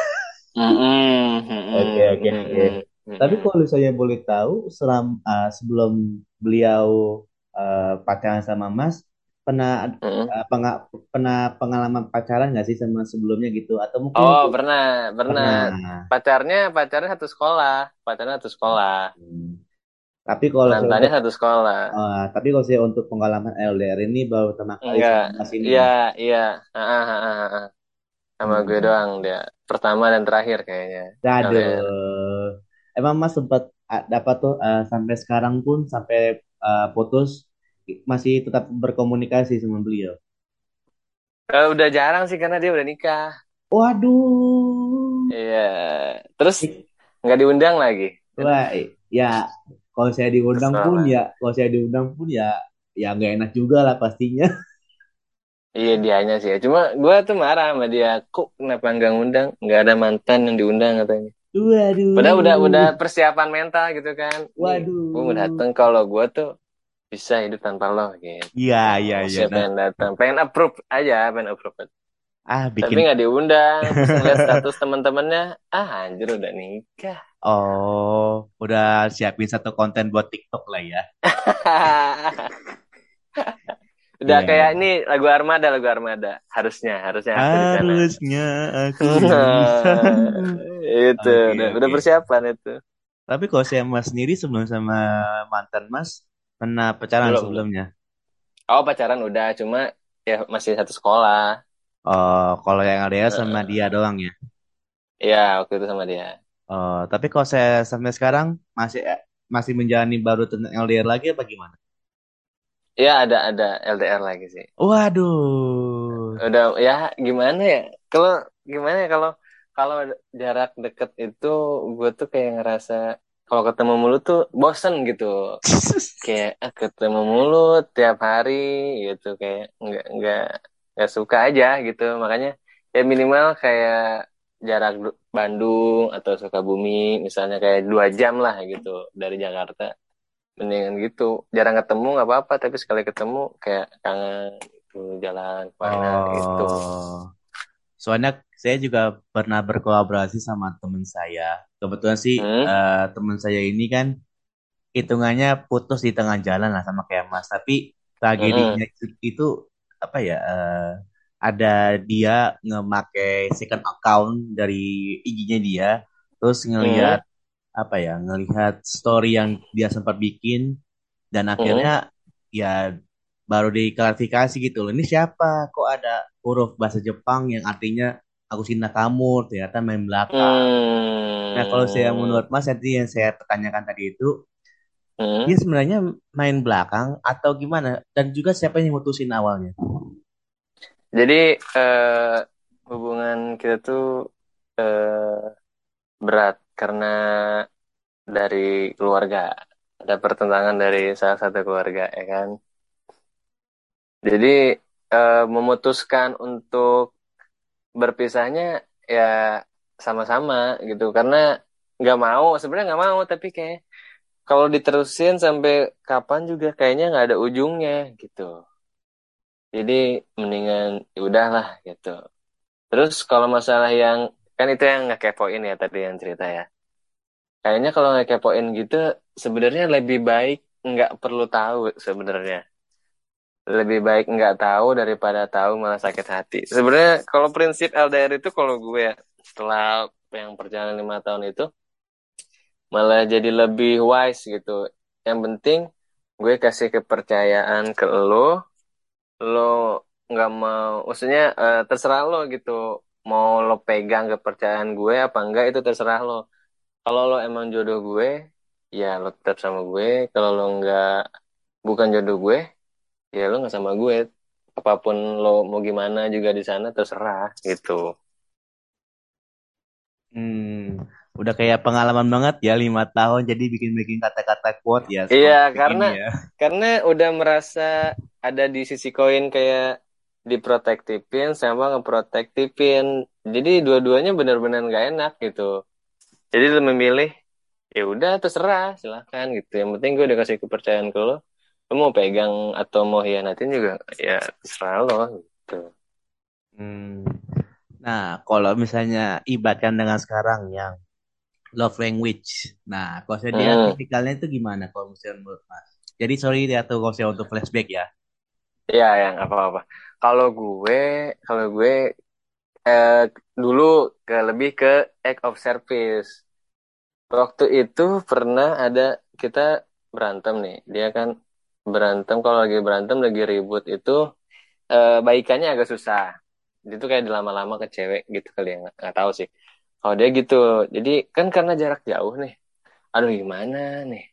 Oke, 1.70 2.02
oke, 2.14 2.30
oke. 2.42 2.64
Tapi 3.20 3.36
kalau 3.44 3.66
saya 3.70 3.90
boleh 3.94 4.24
tahu, 4.26 4.72
selam, 4.74 5.20
ah, 5.28 5.50
sebelum 5.54 6.24
beliau 6.42 6.90
eh, 7.58 7.94
pacaran 8.08 8.42
sama 8.46 8.68
Mas, 8.72 9.04
pernah 9.50 9.70
mm-mm. 10.02 10.34
apa 10.42 10.54
nggak 10.62 10.78
pernah 11.14 11.36
pengalaman 11.60 12.04
pacaran 12.14 12.48
nggak 12.54 12.68
sih 12.70 12.78
sama 12.82 13.00
sebelumnya 13.12 13.50
gitu? 13.60 13.72
Atau 13.86 14.00
mungkin 14.06 14.26
Oh 14.26 14.40
itu 14.40 14.50
pernah 14.54 14.80
pernah 15.18 15.48
pernah. 15.58 15.98
pacarnya 16.10 16.56
pacarnya 16.76 17.10
satu 17.14 17.28
sekolah 17.34 17.74
pacarnya 18.06 18.34
satu 18.38 18.50
sekolah 18.56 18.90
Hmm. 19.18 19.50
Tapi 20.28 20.46
kalau 20.54 20.72
mantannya 20.72 21.10
satu 21.16 21.30
sekolah 21.36 21.82
eh, 21.96 22.22
tapi 22.34 22.48
kalau 22.54 22.66
saya 22.68 22.82
untuk 22.90 23.06
pengalaman 23.12 23.54
LDR 23.72 24.00
ini 24.08 24.20
baru 24.32 24.46
pertama 24.54 24.76
kali 24.86 25.00
iya 25.66 25.82
iya 26.22 26.38
ah. 26.76 27.70
sama 28.40 28.56
gue 28.68 28.78
Hmm. 28.78 28.86
doang 28.86 29.12
dia 29.26 29.38
pertama 29.70 30.04
dan 30.14 30.24
terakhir 30.28 30.60
kayaknya 30.68 31.02
LDR 31.44 31.86
Aduh. 31.92 32.60
Emang 32.98 33.16
Mas 33.22 33.34
sempat 33.38 33.70
ah, 33.92 34.04
dapat 34.14 34.36
tuh 34.44 34.54
eh, 34.66 34.82
sampai 34.92 35.16
sekarang 35.20 35.56
pun 35.66 35.86
sampai 35.94 36.40
eh, 36.40 36.88
putus 36.96 37.49
masih 38.12 38.34
tetap 38.46 38.64
berkomunikasi 38.84 39.54
sama 39.64 39.80
beliau. 39.86 40.14
Eh, 41.56 41.66
udah 41.74 41.88
jarang 41.98 42.24
sih 42.30 42.38
karena 42.42 42.58
dia 42.62 42.70
udah 42.76 42.86
nikah 42.90 43.30
Waduh. 43.76 45.34
iya 45.34 45.58
terus 46.38 46.58
nggak 47.24 47.38
diundang 47.40 47.76
lagi 47.84 48.04
Wah, 48.42 48.66
ya 49.20 49.26
kalau 49.94 50.12
saya 50.16 50.30
diundang 50.36 50.76
kesel 50.76 50.86
pun 50.86 50.98
lah 50.98 51.10
ya, 51.14 51.22
kalau 51.38 51.54
saya 51.58 51.70
diundang 51.74 52.06
pun 52.18 52.28
ya, 52.40 52.44
ya 53.02 53.08
nggak 53.16 53.32
enak 53.38 53.50
juga 53.58 53.78
lah 53.86 53.96
pastinya. 54.02 54.46
iya 55.78 55.92
dianya 56.04 56.34
sih 56.44 56.52
cuma 56.66 56.80
gue 57.02 57.16
tuh 57.28 57.36
marah 57.44 57.66
sama 57.72 57.86
dia 57.94 58.08
kok 58.34 58.48
kenapa 58.60 58.86
nggak 58.96 59.12
ngundang 59.14 59.48
nggak 59.64 59.80
ada 59.84 59.94
mantan 60.04 60.40
yang 60.48 60.56
diundang 60.60 60.94
katanya 61.02 61.30
Padahal 62.16 62.38
udah 62.44 62.56
udah 62.68 62.84
Waduh, 62.84 63.00
persiapan 63.00 63.50
mental 63.58 63.86
gitu 63.98 64.12
kan. 64.22 64.40
Nih, 64.66 64.80
gue 65.12 65.22
mau 65.26 65.36
waduh. 65.36 65.40
dateng 65.42 65.70
kalau 65.80 66.02
gue 66.12 66.26
tuh 66.36 66.48
bisa 67.12 67.34
hidup 67.44 67.60
tanpa 67.66 67.86
lo 67.96 68.04
gitu. 68.24 68.60
Iya, 68.60 68.76
iya, 69.04 69.16
iya. 69.30 69.42
Saya 69.42 69.48
Nah, 69.54 69.64
pengen 69.64 69.74
datang, 69.82 70.12
pengen 70.20 70.38
approve 70.44 70.76
aja, 70.96 71.16
pengen 71.34 71.50
approve. 71.54 71.88
ah 72.56 72.68
Tapi 72.82 72.98
bikin 72.98 73.04
nggak 73.06 73.20
diundang, 73.22 73.86
ngeliat 74.18 74.40
status 74.46 74.76
teman-temannya, 74.82 75.42
ah 75.76 75.90
anjir 76.08 76.30
udah 76.38 76.52
nikah. 76.60 77.22
oh, 77.46 78.52
udah 78.64 78.84
siapin 79.16 79.50
satu 79.54 79.70
konten 79.80 80.06
buat 80.14 80.28
TikTok 80.34 80.64
lah 80.72 80.82
ya. 80.92 81.02
Udah 84.24 84.40
Iya, 84.40 84.44
iya. 84.48 84.48
kayak 84.48 84.70
ini 84.76 84.88
lagu 85.08 85.26
Armada, 85.32 85.68
lagu 85.72 85.88
Armada. 85.88 86.44
Harusnya, 86.52 86.94
harusnya 87.08 87.36
aku. 87.44 87.56
Harusnya 87.74 88.40
aku 88.88 89.06
itu, 91.10 91.30
Oke, 91.30 91.54
udah, 91.54 91.68
udah 91.78 91.90
oke. 91.90 91.94
persiapan 91.94 92.44
itu. 92.56 92.72
Tapi 93.30 93.46
kalau 93.52 93.66
saya 93.68 93.84
Mas 93.86 94.10
sendiri 94.10 94.34
sebelum 94.34 94.66
sama 94.66 94.98
mantan 95.54 95.86
Mas 95.94 96.26
pernah 96.60 96.88
pacaran 97.00 97.34
Belum, 97.34 97.44
belum. 97.52 97.68
sebelumnya. 97.70 97.84
Oh 98.72 98.82
pacaran 98.88 99.20
udah, 99.28 99.46
cuma 99.60 99.78
ya 100.30 100.34
masih 100.54 100.72
satu 100.80 100.92
sekolah. 100.98 101.40
Oh, 102.14 102.50
kalau 102.66 102.84
yang 102.90 103.00
LDR 103.08 103.32
sama 103.40 103.60
dia 103.70 103.86
doang 103.94 104.16
ya. 104.26 104.32
Iya, 105.24 105.38
waktu 105.60 105.74
itu 105.78 105.86
sama 105.92 106.04
dia. 106.12 106.26
Oh, 106.74 107.00
tapi 107.12 107.26
kalau 107.34 107.48
saya 107.54 107.70
sampai 107.92 108.12
sekarang 108.18 108.48
masih 108.80 109.02
masih 109.56 109.74
menjalani 109.80 110.18
baru 110.28 110.44
tentang 110.52 110.72
LDR 110.84 111.08
lagi 111.12 111.28
apa 111.34 111.42
gimana? 111.52 111.76
Iya 113.00 113.12
ada 113.24 113.38
ada 113.50 113.66
LDR 113.94 114.22
lagi 114.30 114.46
sih. 114.56 114.66
Waduh. 114.88 116.42
Udah 116.46 116.64
ya 116.86 116.92
gimana 117.26 117.62
ya? 117.74 117.78
Kalau 118.12 118.30
gimana 118.74 118.98
ya 119.04 119.08
kalau 119.16 119.30
kalau 119.76 119.96
jarak 120.42 120.70
deket 120.84 121.10
itu 121.24 121.48
gue 121.98 122.10
tuh 122.18 122.28
kayak 122.34 122.50
ngerasa 122.56 122.94
kalau 123.50 123.64
ketemu 123.66 123.94
mulu 123.98 124.16
tuh 124.22 124.40
bosen 124.54 124.94
gitu. 125.10 125.58
Kayak 126.26 126.52
ah, 126.62 126.72
ketemu 126.72 127.22
mulu 127.26 127.82
tiap 127.96 128.18
hari 128.22 128.54
gitu 129.10 129.28
kayak 129.42 129.74
nggak 129.82 130.06
nggak 130.16 130.44
nggak 130.94 131.10
suka 131.10 131.38
aja 131.50 131.82
gitu. 131.88 132.04
Makanya 132.22 132.50
ya 132.94 133.02
minimal 133.02 133.58
kayak 133.58 134.30
jarak 134.62 134.94
du- 135.04 135.18
Bandung 135.34 136.14
atau 136.14 136.34
Sukabumi 136.38 137.24
misalnya 137.26 137.58
kayak 137.64 137.90
dua 137.92 138.06
jam 138.14 138.38
lah 138.38 138.62
gitu 138.72 139.10
dari 139.18 139.36
Jakarta. 139.42 139.98
Mendingan 140.60 140.96
gitu. 141.02 141.48
Jarang 141.56 141.76
ketemu 141.82 142.08
nggak 142.20 142.28
apa-apa 142.30 142.54
tapi 142.62 142.76
sekali 142.78 143.02
ketemu 143.08 143.58
kayak 143.64 143.88
kangen 144.04 144.60
gitu 144.62 145.00
jalan 145.24 145.72
ke 145.74 145.78
mana 145.82 146.12
gitu. 146.38 146.66
Oh. 146.68 147.22
Soalnya 147.98 148.32
saya 148.62 148.76
juga 148.86 149.00
pernah 149.36 149.60
berkolaborasi 149.70 150.38
sama 150.50 150.68
teman 150.82 151.04
saya. 151.16 151.44
Kebetulan 151.80 152.18
sih 152.26 152.36
Hmm? 152.38 152.70
eh, 152.70 153.04
teman 153.16 153.38
saya 153.44 153.60
ini 153.70 153.84
kan 153.96 154.08
hitungannya 154.98 155.48
putus 155.70 156.00
di 156.08 156.12
tengah 156.18 156.38
jalan 156.48 156.70
lah 156.76 156.84
sama 156.88 157.02
kayak 157.10 157.26
Mas. 157.32 157.48
Tapi 157.54 157.74
Mm-mm. 158.38 158.80
tragedinya 158.80 158.84
itu, 158.90 159.04
itu 159.30 159.44
apa 160.06 160.18
ya? 160.30 160.36
eh, 160.50 160.90
ada 161.40 161.96
dia 162.10 162.32
ngemakai 162.68 163.56
second 163.60 163.84
account 163.88 164.36
dari 164.60 164.76
IG-nya 165.28 165.58
dia, 165.68 165.90
terus 166.40 166.60
ngelihat 166.68 167.20
Mm-mm. 167.20 167.22
apa 167.82 167.96
ya? 168.06 168.14
Ngelihat 168.26 168.74
story 168.84 169.28
yang 169.40 169.50
dia 169.78 169.88
sempat 169.96 170.16
bikin 170.20 170.62
dan 171.34 171.46
akhirnya 171.54 171.90
Mm-mm. 171.90 171.92
ya 172.54 172.98
baru 173.52 173.70
diklarifikasi 173.74 174.56
gitu 174.62 174.78
loh. 174.86 174.92
Ini 174.96 175.04
siapa? 175.12 175.70
Kok 175.74 175.88
ada 175.96 176.26
huruf 176.46 176.70
bahasa 176.82 177.00
Jepang 177.04 177.50
yang 177.54 177.64
artinya 177.68 178.18
aku 178.52 178.62
cinta 178.70 178.88
kamu? 178.98 179.32
Ternyata 179.50 179.78
main 179.88 180.04
belakang. 180.10 180.58
Nah, 181.56 181.66
kalau 181.72 181.86
saya 181.90 182.10
Hmm. 182.14 182.20
menurut 182.22 182.48
Mas 182.54 182.66
tadi 182.70 182.90
yang 183.00 183.08
saya 183.10 183.30
pertanyakan 183.40 183.84
tadi 183.90 184.04
itu, 184.14 184.30
Hmm. 185.20 185.48
dia 185.48 185.56
sebenarnya 185.60 185.98
main 186.36 186.58
belakang 186.66 187.18
atau 187.24 187.52
gimana? 187.62 188.04
Dan 188.16 188.32
juga 188.36 188.52
siapa 188.56 188.80
yang 188.84 188.96
mutusin 189.00 189.32
awalnya? 189.32 189.72
Jadi 191.18 191.34
eh, 191.78 192.38
hubungan 192.90 193.40
kita 193.60 193.76
tuh 193.86 194.02
eh, 194.80 195.38
berat 196.26 196.56
karena 196.80 197.06
dari 198.36 198.58
keluarga. 198.98 199.38
Ada 200.02 200.14
pertentangan 200.24 200.76
dari 200.84 201.00
salah 201.20 201.38
satu 201.44 201.60
keluarga, 201.68 202.04
ya 202.18 202.24
kan? 202.34 202.50
Jadi 204.28 204.48
eh, 205.16 205.44
memutuskan 205.56 206.30
untuk 206.48 207.19
berpisahnya 208.02 208.62
ya 209.16 209.22
sama-sama 210.06 210.56
gitu. 210.90 211.04
Karena 211.18 211.36
nggak 212.02 212.18
mau, 212.26 212.46
sebenarnya 212.60 212.88
nggak 212.90 213.04
mau, 213.08 213.20
tapi 213.32 213.48
kayak 213.58 213.78
kalau 214.48 214.66
diterusin 214.76 215.34
sampai 215.46 215.72
kapan 216.10 216.42
juga 216.52 216.68
kayaknya 216.80 217.04
nggak 217.12 217.26
ada 217.28 217.38
ujungnya 217.46 217.92
gitu. 218.22 218.42
Jadi 219.76 219.94
mendingan 220.40 220.90
ya 221.16 221.20
udahlah 221.28 221.66
gitu. 221.88 222.10
Terus 222.90 223.14
kalau 223.32 223.48
masalah 223.58 223.90
yang 224.04 224.20
kan 224.58 224.68
itu 224.74 224.84
yang 224.92 225.04
ngekepoin 225.10 225.62
ya 225.70 225.76
tadi 225.84 225.98
yang 226.08 226.18
cerita 226.22 226.46
ya. 226.58 226.64
Kayaknya 227.64 227.90
kalau 227.96 228.10
ngekepoin 228.16 228.66
gitu 228.80 228.96
sebenarnya 229.44 229.84
lebih 229.96 230.18
baik 230.30 230.58
nggak 230.90 231.12
perlu 231.22 231.44
tahu 231.56 231.80
sebenarnya. 232.06 232.58
Lebih 233.70 234.00
baik 234.02 234.26
nggak 234.34 234.56
tahu 234.58 234.88
daripada 234.98 235.46
tahu 235.46 235.78
malah 235.78 236.02
sakit 236.02 236.26
hati. 236.26 236.60
Sebenarnya 236.66 237.22
kalau 237.30 237.54
prinsip 237.54 237.94
LDR 237.94 238.32
itu 238.42 238.50
kalau 238.50 238.82
gue 238.82 239.14
ya, 239.14 239.16
setelah 239.46 240.10
yang 240.34 240.58
perjalanan 240.58 240.98
lima 240.98 241.22
tahun 241.22 241.54
itu 241.54 241.70
malah 242.94 243.20
jadi 243.34 243.50
lebih 243.62 243.90
wise 244.12 244.42
gitu. 244.54 244.72
Yang 245.28 245.40
penting 245.46 245.80
gue 246.42 246.54
kasih 246.64 246.88
kepercayaan 246.96 247.86
ke 247.98 248.06
lo, 248.30 248.36
lo 249.52 249.60
nggak 250.32 250.50
mau, 250.64 250.94
maksudnya 251.08 251.40
eh, 251.62 251.78
terserah 251.90 252.22
lo 252.32 252.36
gitu. 252.54 252.72
Mau 253.30 253.50
lo 253.68 253.74
pegang 253.88 254.26
kepercayaan 254.34 254.90
gue 255.00 255.14
apa 255.26 255.38
enggak 255.46 255.64
itu 255.70 255.80
terserah 255.88 256.20
lo. 256.28 256.34
Kalau 257.04 257.22
lo 257.32 257.36
emang 257.48 257.66
jodoh 257.76 257.98
gue, 258.10 258.28
ya 259.00 259.06
lo 259.24 259.28
tetap 259.38 259.58
sama 259.64 259.80
gue. 259.92 260.06
Kalau 260.34 260.50
lo 260.58 260.64
nggak 260.78 261.06
bukan 261.88 262.08
jodoh 262.16 262.36
gue, 262.46 262.58
ya 263.38 263.42
lo 263.50 263.54
nggak 263.60 263.74
sama 263.76 263.92
gue. 264.02 264.16
Apa 264.78 264.92
pun 265.04 265.16
lo 265.42 265.48
mau 265.70 265.80
gimana 265.88 266.20
juga 266.36 266.50
di 266.58 266.64
sana 266.70 266.88
terserah 266.98 267.46
gitu. 267.68 267.92
Hmm, 270.34 271.02
udah 271.42 271.54
kayak 271.60 271.82
pengalaman 271.86 272.28
banget 272.34 272.56
ya 272.68 272.74
lima 272.84 273.04
tahun 273.18 273.42
jadi 273.50 273.64
bikin-bikin 273.74 274.20
kata-kata 274.26 274.70
quote 274.82 275.08
ya 275.16 275.24
Iya, 275.34 275.52
karena 275.78 276.04
ya. 276.18 276.28
karena 276.60 276.86
udah 277.10 277.28
merasa 277.40 277.82
ada 278.46 278.64
di 278.74 278.80
sisi 278.90 279.08
koin 279.18 279.44
kayak 279.56 279.84
diprotektifin 280.50 281.48
sama 281.62 281.84
ngeprotektifin. 281.92 283.06
Jadi 283.56 283.70
dua-duanya 283.86 284.32
benar-benar 284.40 284.80
nggak 284.88 285.04
enak 285.10 285.32
gitu. 285.44 285.62
Jadi 286.54 286.66
lo 286.76 286.80
memilih 286.90 287.30
ya 287.98 288.02
udah 288.14 288.32
terserah 288.44 288.84
silahkan 289.02 289.46
gitu. 289.58 289.72
Yang 289.82 289.90
penting 289.96 290.12
gue 290.18 290.26
udah 290.30 290.40
kasih 290.42 290.58
kepercayaan 290.64 291.10
ke 291.16 291.20
lo. 291.28 291.34
Lo 291.90 291.94
mau 292.02 292.12
pegang 292.18 292.54
atau 292.82 293.02
mau 293.12 293.22
hianatin 293.28 293.70
juga 293.76 293.92
ya 294.28 294.34
terserah 294.62 294.98
lo 295.08 295.14
gitu. 295.36 295.76
Hmm. 296.78 297.26
Nah, 298.06 298.24
kalau 298.50 298.72
misalnya 298.84 299.26
ibaratkan 299.54 299.94
dengan 300.00 300.20
sekarang 300.26 300.62
yang 300.80 300.94
love 301.80 301.98
language. 302.04 302.52
Nah, 302.94 303.08
kalau 303.26 303.40
saya 303.44 303.54
dia 303.62 303.74
Hmm. 303.74 303.86
tipikalnya 303.86 304.34
itu 304.40 304.48
gimana 304.58 304.86
kalau 304.94 305.08
misalnya 305.14 305.38
menurut 305.44 305.64
Mas? 305.72 305.88
Jadi 306.22 306.36
sorry 306.44 306.62
ya 306.76 306.82
tuh 306.90 306.98
kalau 307.04 307.16
saya 307.18 307.30
untuk 307.36 307.48
flashback 307.52 307.88
ya. 308.00 308.06
Iya 308.92 309.06
yang 309.24 309.36
apa-apa. 309.44 309.80
Kalau 310.22 310.46
gue, 310.60 310.94
kalau 311.46 311.66
gue 311.76 311.90
eh, 312.88 313.12
dulu 313.64 313.82
ke 314.28 314.34
lebih 314.50 314.70
ke 314.80 314.88
act 315.30 315.42
of 315.48 315.56
service. 315.66 316.30
Waktu 317.40 317.64
itu 317.80 318.02
pernah 318.30 318.68
ada 318.86 319.02
kita 319.42 319.60
berantem 320.14 320.56
nih. 320.66 320.76
Dia 320.94 321.06
kan 321.18 321.30
berantem 321.94 322.38
kalau 322.44 322.58
lagi 322.64 322.78
berantem 322.86 323.18
lagi 323.26 323.42
ribut 323.52 323.84
itu 323.96 324.12
eh, 324.94 325.20
baikannya 325.28 325.68
agak 325.74 325.88
susah. 325.94 326.22
Dia 326.88 326.96
tuh 327.02 327.08
kayak 327.12 327.24
lama-lama 327.38 327.76
ke 327.82 327.88
cewek 327.96 328.22
gitu 328.36 328.50
kali 328.56 328.68
ya 328.74 328.78
nggak 328.84 328.96
nggak 329.02 329.16
tahu 329.20 329.32
sih. 329.40 329.48
Kalau 330.02 330.16
dia 330.20 330.28
gitu, 330.40 330.56
jadi 330.96 331.12
kan 331.36 331.48
karena 331.56 331.74
jarak 331.82 332.02
jauh 332.12 332.34
nih. 332.44 332.54
Aduh 333.16 333.32
gimana 333.40 333.78
nih 334.12 334.24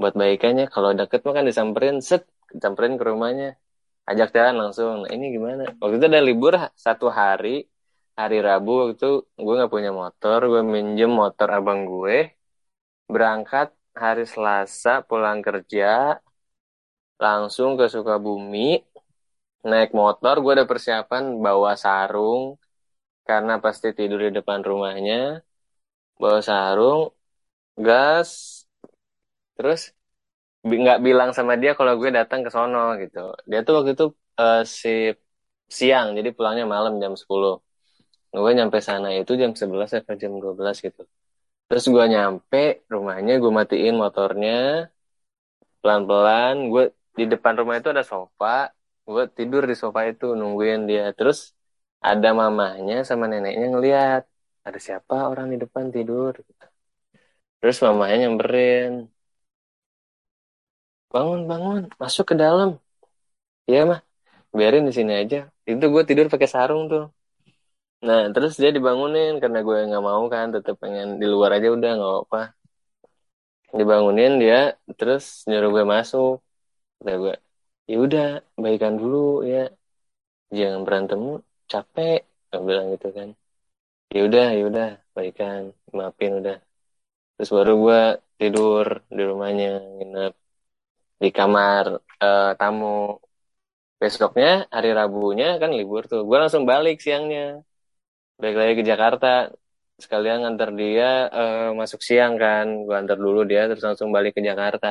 buat 0.00 0.14
baikannya? 0.20 0.64
Kalau 0.74 0.90
deket 0.98 1.20
mah 1.26 1.34
kan 1.38 1.46
disamperin 1.50 1.96
set, 2.08 2.22
disamperin 2.54 2.94
ke 3.00 3.04
rumahnya, 3.10 3.46
ajak 4.10 4.28
jalan 4.36 4.54
langsung. 4.62 4.88
Nah, 5.04 5.10
ini 5.16 5.24
gimana? 5.36 5.62
Waktu 5.80 5.94
itu 5.98 6.06
ada 6.12 6.22
libur 6.28 6.54
satu 6.86 7.06
hari, 7.20 7.48
hari 8.20 8.36
Rabu 8.48 8.70
waktu 8.80 8.94
itu 8.98 9.08
gue 9.44 9.54
nggak 9.58 9.72
punya 9.76 9.90
motor, 10.02 10.38
gue 10.52 10.62
minjem 10.74 11.10
motor 11.22 11.48
abang 11.58 11.80
gue, 11.92 12.16
berangkat 13.12 13.68
hari 14.02 14.24
Selasa 14.32 14.90
pulang 15.08 15.38
kerja, 15.46 16.18
langsung 17.24 17.70
ke 17.78 17.84
Sukabumi, 17.94 18.58
naik 19.70 19.90
motor, 20.00 20.34
gue 20.42 20.52
ada 20.56 20.66
persiapan 20.70 21.22
bawa 21.46 21.72
sarung, 21.84 22.42
karena 23.28 23.52
pasti 23.64 23.88
tidur 23.98 24.20
di 24.26 24.30
depan 24.38 24.60
rumahnya, 24.70 25.16
bawa 26.22 26.40
sarung, 26.48 27.00
gas, 27.86 28.30
terus 29.56 29.80
nggak 30.82 30.98
bilang 31.06 31.30
sama 31.36 31.52
dia 31.62 31.72
kalau 31.78 31.92
gue 32.00 32.10
datang 32.18 32.40
ke 32.46 32.50
sono 32.56 32.78
gitu. 33.02 33.18
Dia 33.50 33.58
tuh 33.66 33.72
waktu 33.78 33.90
itu 33.96 34.04
uh, 34.42 34.60
si 34.80 34.88
siang 35.78 36.06
jadi 36.18 36.28
pulangnya 36.36 36.64
malam 36.74 36.92
jam 37.02 37.14
10 37.22 37.52
gue 38.42 38.52
nyampe 38.58 38.78
sana 38.88 39.08
itu 39.20 39.32
jam 39.42 39.52
11 39.60 39.90
atau 39.98 40.14
jam 40.22 40.32
12 40.44 40.76
gitu. 40.86 41.00
Terus 41.68 41.84
gue 41.94 42.04
nyampe 42.14 42.58
rumahnya 42.94 43.32
gue 43.42 43.52
matiin 43.58 43.94
motornya 44.04 44.50
pelan-pelan 45.82 46.54
gue 46.72 46.84
di 47.18 47.22
depan 47.32 47.54
rumah 47.60 47.76
itu 47.80 47.88
ada 47.94 48.04
sofa. 48.12 48.46
Gue 49.08 49.24
tidur 49.38 49.62
di 49.70 49.74
sofa 49.82 50.00
itu 50.10 50.24
nungguin 50.38 50.80
dia. 50.90 51.02
Terus 51.18 51.38
ada 52.08 52.28
mamahnya 52.40 52.94
sama 53.08 53.24
neneknya 53.30 53.66
ngeliat 53.72 54.22
ada 54.66 54.78
siapa 54.86 55.14
orang 55.30 55.46
di 55.52 55.56
depan 55.64 55.84
tidur? 55.94 56.32
Terus 57.60 57.76
mamahnya 57.84 58.16
nyamperin 58.22 58.92
bangun 61.12 61.40
bangun 61.50 61.82
masuk 62.02 62.24
ke 62.30 62.34
dalam. 62.42 62.68
Iya 63.68 63.80
mah 63.90 64.00
biarin 64.58 64.84
di 64.88 64.92
sini 64.98 65.12
aja. 65.22 65.36
Itu 65.70 65.84
gue 65.94 66.02
tidur 66.08 66.26
pakai 66.34 66.48
sarung 66.54 66.82
tuh. 66.92 67.04
Nah 68.06 68.20
terus 68.34 68.52
dia 68.60 68.70
dibangunin 68.76 69.32
karena 69.42 69.58
gue 69.66 69.76
nggak 69.88 70.04
mau 70.08 70.22
kan 70.34 70.46
tetap 70.54 70.74
pengen 70.82 71.08
di 71.20 71.26
luar 71.32 71.50
aja 71.56 71.68
udah 71.76 71.90
nggak 71.98 72.14
apa 72.22 72.38
dibangunin 73.78 74.32
dia 74.42 74.56
terus 74.98 75.24
nyuruh 75.48 75.70
gue 75.74 75.84
masuk 75.94 76.32
kata 77.02 77.12
gue 77.22 77.34
ya 77.90 77.96
udah 78.06 78.26
baikan 78.64 78.94
dulu 79.00 79.42
ya. 79.52 79.58
Jangan 80.56 80.80
berantem 80.86 81.20
capek 81.72 82.18
gue 82.50 82.60
bilang 82.68 82.86
gitu 82.94 83.08
kan. 83.18 83.28
Ya 84.14 84.20
udah 84.28 84.46
ya 84.58 84.62
udah 84.70 84.88
baikan 85.16 85.60
maafin 85.96 86.32
udah. 86.40 86.56
Terus 87.36 87.50
baru 87.56 87.72
gue 87.84 88.00
tidur 88.40 88.86
di 89.16 89.22
rumahnya 89.30 89.68
nginep 89.98 90.32
di 91.22 91.28
kamar 91.38 91.84
uh, 92.24 92.50
tamu. 92.60 93.18
Besoknya 94.00 94.66
hari 94.74 94.90
Rabunya 94.98 95.46
kan 95.62 95.70
libur 95.78 96.02
tuh. 96.10 96.20
Gue 96.28 96.36
langsung 96.42 96.64
balik 96.72 96.96
siangnya. 97.04 97.62
Balik 98.40 98.56
lagi 98.60 98.74
ke 98.80 98.84
Jakarta. 98.90 99.26
Sekalian 100.02 100.38
ngantar 100.42 100.70
dia 100.80 101.30
uh, 101.40 101.68
masuk 101.80 102.00
siang 102.08 102.34
kan. 102.42 102.66
Gue 102.86 102.94
antar 103.00 103.18
dulu 103.24 103.40
dia 103.50 103.60
terus 103.70 103.84
langsung 103.88 104.08
balik 104.16 104.32
ke 104.36 104.42
Jakarta 104.50 104.88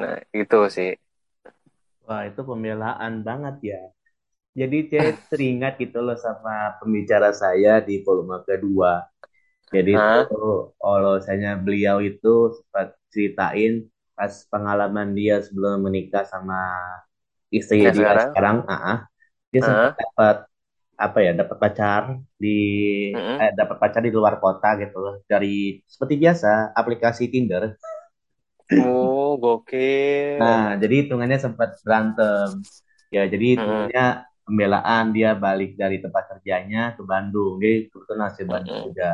nah 0.00 0.14
itu 0.40 0.56
sih. 0.76 0.88
Wah 2.06 2.22
itu 2.28 2.40
pembelaan 2.50 3.12
banget 3.28 3.54
ya. 3.70 3.80
Jadi 4.60 4.76
saya 4.90 5.08
teringat 5.30 5.72
gitu 5.82 5.98
loh 6.06 6.16
sama 6.26 6.52
pembicara 6.80 7.30
saya 7.42 7.70
di 7.88 7.94
volume 8.06 8.36
kedua. 8.48 8.92
Jadi 9.74 9.92
itu 10.18 10.34
kalau 10.82 11.14
saya 11.28 11.48
beliau 11.64 11.98
itu 12.10 12.28
sempat 12.58 12.88
ceritain 13.12 13.72
pas 14.18 14.34
pengalaman 14.52 15.08
dia 15.18 15.34
sebelum 15.46 15.76
menikah 15.86 16.24
sama 16.32 16.56
istri 17.58 17.78
Ya, 17.82 17.90
dia 17.94 18.10
sekarang? 18.18 18.28
sekarang, 18.28 18.56
ah, 18.72 18.80
ah, 18.90 18.98
dia 19.52 19.62
sempat 19.66 19.90
dapat 20.00 20.36
apa 21.04 21.18
ya 21.26 21.30
dapat 21.40 21.56
pacar 21.62 22.04
di 22.42 22.48
eh, 23.42 23.50
dapat 23.58 23.76
pacar 23.82 24.00
di 24.06 24.10
luar 24.18 24.34
kota 24.42 24.68
gitu 24.82 24.96
loh. 25.04 25.14
Dari 25.30 25.80
seperti 25.92 26.14
biasa 26.22 26.48
aplikasi 26.80 27.22
Tinder. 27.32 27.62
Oh, 28.76 29.38
gokil. 29.42 30.40
Nah, 30.40 30.60
jadi 30.80 30.94
hitungannya 31.04 31.38
sempat 31.44 31.68
berantem. 31.84 32.48
Ya, 33.14 33.20
jadi 33.32 33.44
hitungannya 33.56 34.02
pembelaan 34.46 35.04
dia 35.16 35.28
balik 35.44 35.70
dari 35.80 35.96
tempat 36.04 36.24
kerjanya 36.30 36.78
ke 36.96 37.02
Bandung. 37.12 37.52
Dia 37.62 37.70
kebetulan 37.92 38.22
asli 38.28 38.44
Bandung 38.52 38.78
Mm-mm. 38.78 38.86
juga. 38.86 39.04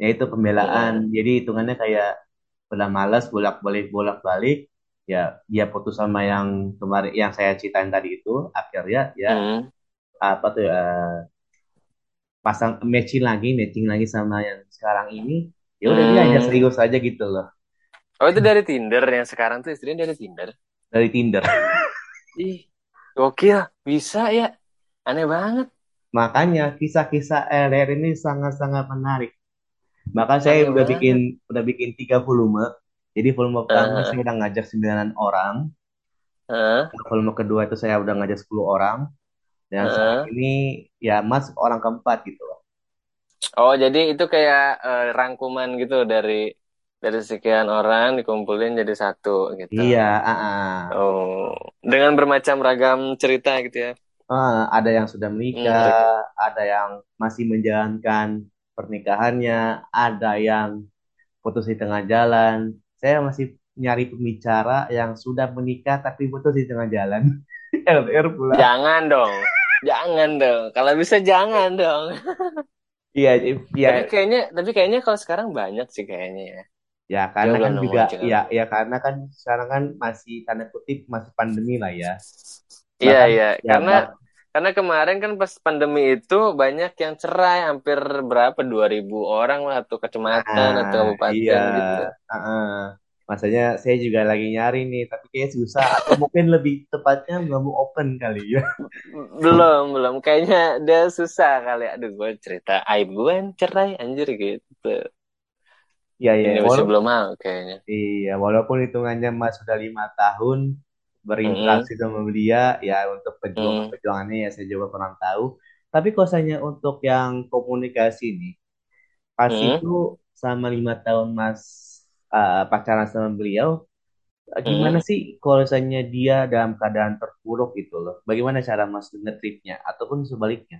Ya 0.00 0.06
itu 0.14 0.24
pembelaan. 0.32 0.92
Mm-mm. 0.92 1.12
Jadi 1.16 1.30
hitungannya 1.42 1.76
kayak 1.82 2.08
udah 2.74 2.88
malas 2.98 3.24
bolak-balik 3.34 3.86
bolak-balik 3.94 4.56
ya 5.12 5.18
dia 5.52 5.64
putus 5.72 5.94
sama 6.00 6.20
yang 6.32 6.74
kemarin 6.80 7.12
yang 7.22 7.32
saya 7.36 7.52
ceritain 7.60 7.90
tadi 7.94 8.08
itu 8.18 8.30
akhirnya 8.58 9.00
ya 9.18 9.28
Mm. 9.28 9.70
apa 10.22 10.46
tuh 10.54 10.62
ya 10.68 10.76
pasang 12.44 12.72
matching 12.92 13.22
lagi 13.28 13.48
matching 13.58 13.86
lagi 13.92 14.06
sama 14.16 14.36
yang 14.48 14.58
sekarang 14.76 15.08
ini 15.18 15.36
ya 15.82 15.86
udah 15.92 16.04
dia 16.10 16.20
hanya 16.24 16.38
Mm. 16.38 16.46
serius 16.46 16.76
aja 16.84 16.96
gitu 17.08 17.24
loh 17.34 17.46
Oh, 18.20 18.28
itu 18.32 18.40
dari 18.40 18.62
Tinder 18.64 19.04
yang 19.04 19.26
sekarang 19.28 19.60
tuh 19.64 19.70
istrinya 19.74 20.04
dari 20.04 20.16
Tinder. 20.16 20.48
dari 20.92 21.08
Tinder 21.14 21.44
Ih, 22.46 22.58
gokil. 23.16 23.58
Bisa 23.86 24.30
ya. 24.32 24.46
Aneh 25.08 25.26
banget. 25.28 25.68
makanya 26.18 26.64
kisah-kisah 26.78 27.42
LR 27.50 27.88
ini 27.96 28.10
sangat-sangat 28.16 28.84
menarik 28.92 29.32
maka 30.18 30.34
saya 30.44 30.64
Aneh 30.64 30.72
udah 30.72 30.84
banget. 30.84 30.98
bikin 30.98 31.16
udah 31.50 31.62
bikin 31.70 31.90
tiga 31.98 32.16
volume 32.26 32.64
jadi 33.16 33.28
volume 33.36 33.66
pertama 33.68 34.00
Uh, 34.00 34.06
saya 34.06 34.18
udah 34.24 34.34
ngajak 34.40 34.64
sembilanan 34.70 35.10
orang 35.18 35.54
uh, 36.48 36.82
volume 37.08 37.32
kedua 37.38 37.60
itu 37.66 37.76
saya 37.78 37.96
udah 38.02 38.14
ngajak 38.18 38.38
10 38.42 38.74
orang 38.74 38.98
dan 39.70 39.84
uh. 39.86 39.92
saat 39.94 40.18
ini 40.32 40.50
ya 40.98 41.20
mas 41.22 41.50
orang 41.56 41.78
keempat 41.84 42.18
gitu 42.28 42.42
loh 42.42 42.60
Oh, 43.56 43.72
jadi 43.72 44.12
itu 44.12 44.24
kayak 44.28 44.80
uh, 44.84 45.06
rangkuman 45.16 45.68
gitu 45.80 46.04
dari 46.04 46.52
dari 47.06 47.20
sekian 47.30 47.66
orang 47.78 48.08
dikumpulin 48.18 48.72
jadi 48.80 48.94
satu 49.02 49.30
gitu. 49.60 49.82
iya 49.82 50.00
ah, 50.28 50.30
ah. 50.46 50.72
Oh, 50.98 51.52
dengan 51.92 52.12
bermacam 52.18 52.58
ragam 52.66 53.00
cerita 53.22 53.50
gitu 53.66 53.78
ya. 53.86 53.92
Ah, 54.26 54.66
ada 54.76 54.90
yang 54.96 55.06
sudah 55.12 55.30
menikah 55.30 55.86
Hmm. 55.86 56.34
ada 56.46 56.62
yang 56.74 56.90
masih 57.22 57.44
menjalankan 57.52 58.28
pernikahannya 58.76 59.86
ada 59.94 60.30
yang 60.48 60.70
putus 61.42 61.64
di 61.70 61.76
tengah 61.80 62.02
jalan 62.12 62.56
saya 63.00 63.16
masih 63.28 63.46
nyari 63.78 64.04
pembicara 64.12 64.90
yang 64.98 65.10
sudah 65.24 65.46
menikah 65.56 65.98
tapi 66.06 66.22
putus 66.32 66.54
di 66.58 66.64
tengah 66.70 66.88
jalan 66.96 67.22
LDR 67.98 68.26
pula 68.36 68.54
Jangan 68.60 69.02
dong. 69.12 69.34
Jangan 69.88 70.30
dong. 70.42 70.62
Kalau 70.76 70.92
bisa 71.00 71.16
jangan 71.22 71.70
dong. 71.76 72.04
iya 73.18 73.30
iya 73.76 73.88
Tapi 73.88 74.00
kayaknya 74.10 74.38
tapi 74.56 74.70
kayaknya 74.76 74.98
kalau 75.04 75.18
sekarang 75.24 75.48
banyak 75.60 75.86
sih 75.94 76.04
kayaknya 76.10 76.42
ya. 76.54 76.62
Ya 77.06 77.22
karena 77.30 77.56
Dia 77.56 77.62
kan 77.64 77.72
belum 77.72 77.84
juga 77.84 78.02
nemu 78.10 78.26
ya 78.30 78.40
ya 78.50 78.64
karena 78.66 78.96
kan 79.04 79.14
sekarang 79.30 79.68
kan 79.74 79.82
masih 80.02 80.34
tanda 80.46 80.64
kutip 80.74 80.98
masih 81.06 81.32
pandemi 81.38 81.74
lah 81.82 81.92
ya 81.94 82.12
Iya 83.04 83.18
iya, 83.32 83.44
ya 83.60 83.76
karena 83.76 83.92
bah- 83.92 84.10
karena 84.52 84.70
kemarin 84.78 85.16
kan 85.22 85.32
pas 85.40 85.52
pandemi 85.66 86.00
itu 86.16 86.34
banyak 86.60 86.90
yang 87.04 87.14
cerai 87.22 87.58
hampir 87.68 87.98
berapa 88.30 88.60
2000 88.72 89.16
orang 89.28 89.60
lah 89.68 89.76
atau 89.84 89.96
kecamatan 90.02 90.72
nah, 90.72 90.80
atau 90.88 90.96
kabupaten 91.04 91.36
iya 91.36 91.56
gitu. 91.76 92.00
Heeh. 92.30 92.64
Masanya 93.26 93.62
saya 93.82 93.96
juga 94.04 94.20
lagi 94.30 94.46
nyari 94.54 94.78
nih 94.86 95.02
tapi 95.10 95.26
kayak 95.34 95.50
susah 95.58 95.84
atau 95.98 96.14
mungkin 96.22 96.44
lebih 96.54 96.74
tepatnya 96.92 97.42
mau 97.42 97.74
open 97.82 98.08
kali 98.22 98.40
ya 98.54 98.62
Belum, 99.42 99.82
belum. 99.94 100.14
Kayaknya 100.24 100.58
dia 100.86 101.00
susah 101.18 101.52
kali. 101.66 101.84
Aduh, 101.94 102.10
gue 102.18 102.30
cerita 102.44 102.72
aib 102.92 103.08
gue 103.18 103.34
cerai 103.60 103.90
anjir 104.02 104.28
gitu. 104.42 104.88
Iya 106.20 106.32
iya 106.40 106.50
Ini 106.50 106.58
masih 106.64 106.82
Wala- 106.82 106.88
belum 106.88 107.04
mau 107.10 107.28
kayaknya. 107.42 107.76
iya 107.92 108.30
walaupun 108.44 108.76
hitungannya 108.84 109.28
mas 109.40 109.54
sudah 109.60 109.76
lima 109.84 110.04
tahun 110.18 110.58
berinteraksi 111.28 111.92
sama 112.00 112.18
dia 112.38 112.56
ya 112.88 112.94
untuk 113.14 113.34
perjuangan 113.42 113.84
Hmm. 113.84 113.90
perjuangannya 113.90 114.36
ya 114.46 114.48
saya 114.54 114.66
juga 114.72 114.86
kurang 114.94 115.14
tahu 115.22 115.44
tapi 115.94 116.08
kosanya 116.18 116.54
untuk 116.68 116.94
yang 117.10 117.30
komunikasi 117.52 118.24
nih 118.40 118.52
pas 119.38 119.54
Hmm. 119.54 119.70
itu 119.70 119.86
sama 120.42 120.66
lima 120.76 120.94
tahun 121.04 121.28
mas 121.40 121.62
uh, 122.36 122.64
pacaran 122.72 123.08
sama 123.12 123.30
beliau 123.40 123.70
gimana 124.68 124.98
Hmm. 124.98 125.06
sih 125.08 125.18
kalau 125.42 125.58
misalnya 125.64 126.00
dia 126.14 126.36
dalam 126.52 126.72
keadaan 126.80 127.14
terpuruk 127.22 127.70
gitu 127.80 127.96
loh 128.04 128.14
bagaimana 128.28 128.58
cara 128.68 128.84
mas 128.94 129.06
nge-treatnya 129.14 129.74
ataupun 129.90 130.18
sebaliknya 130.30 130.78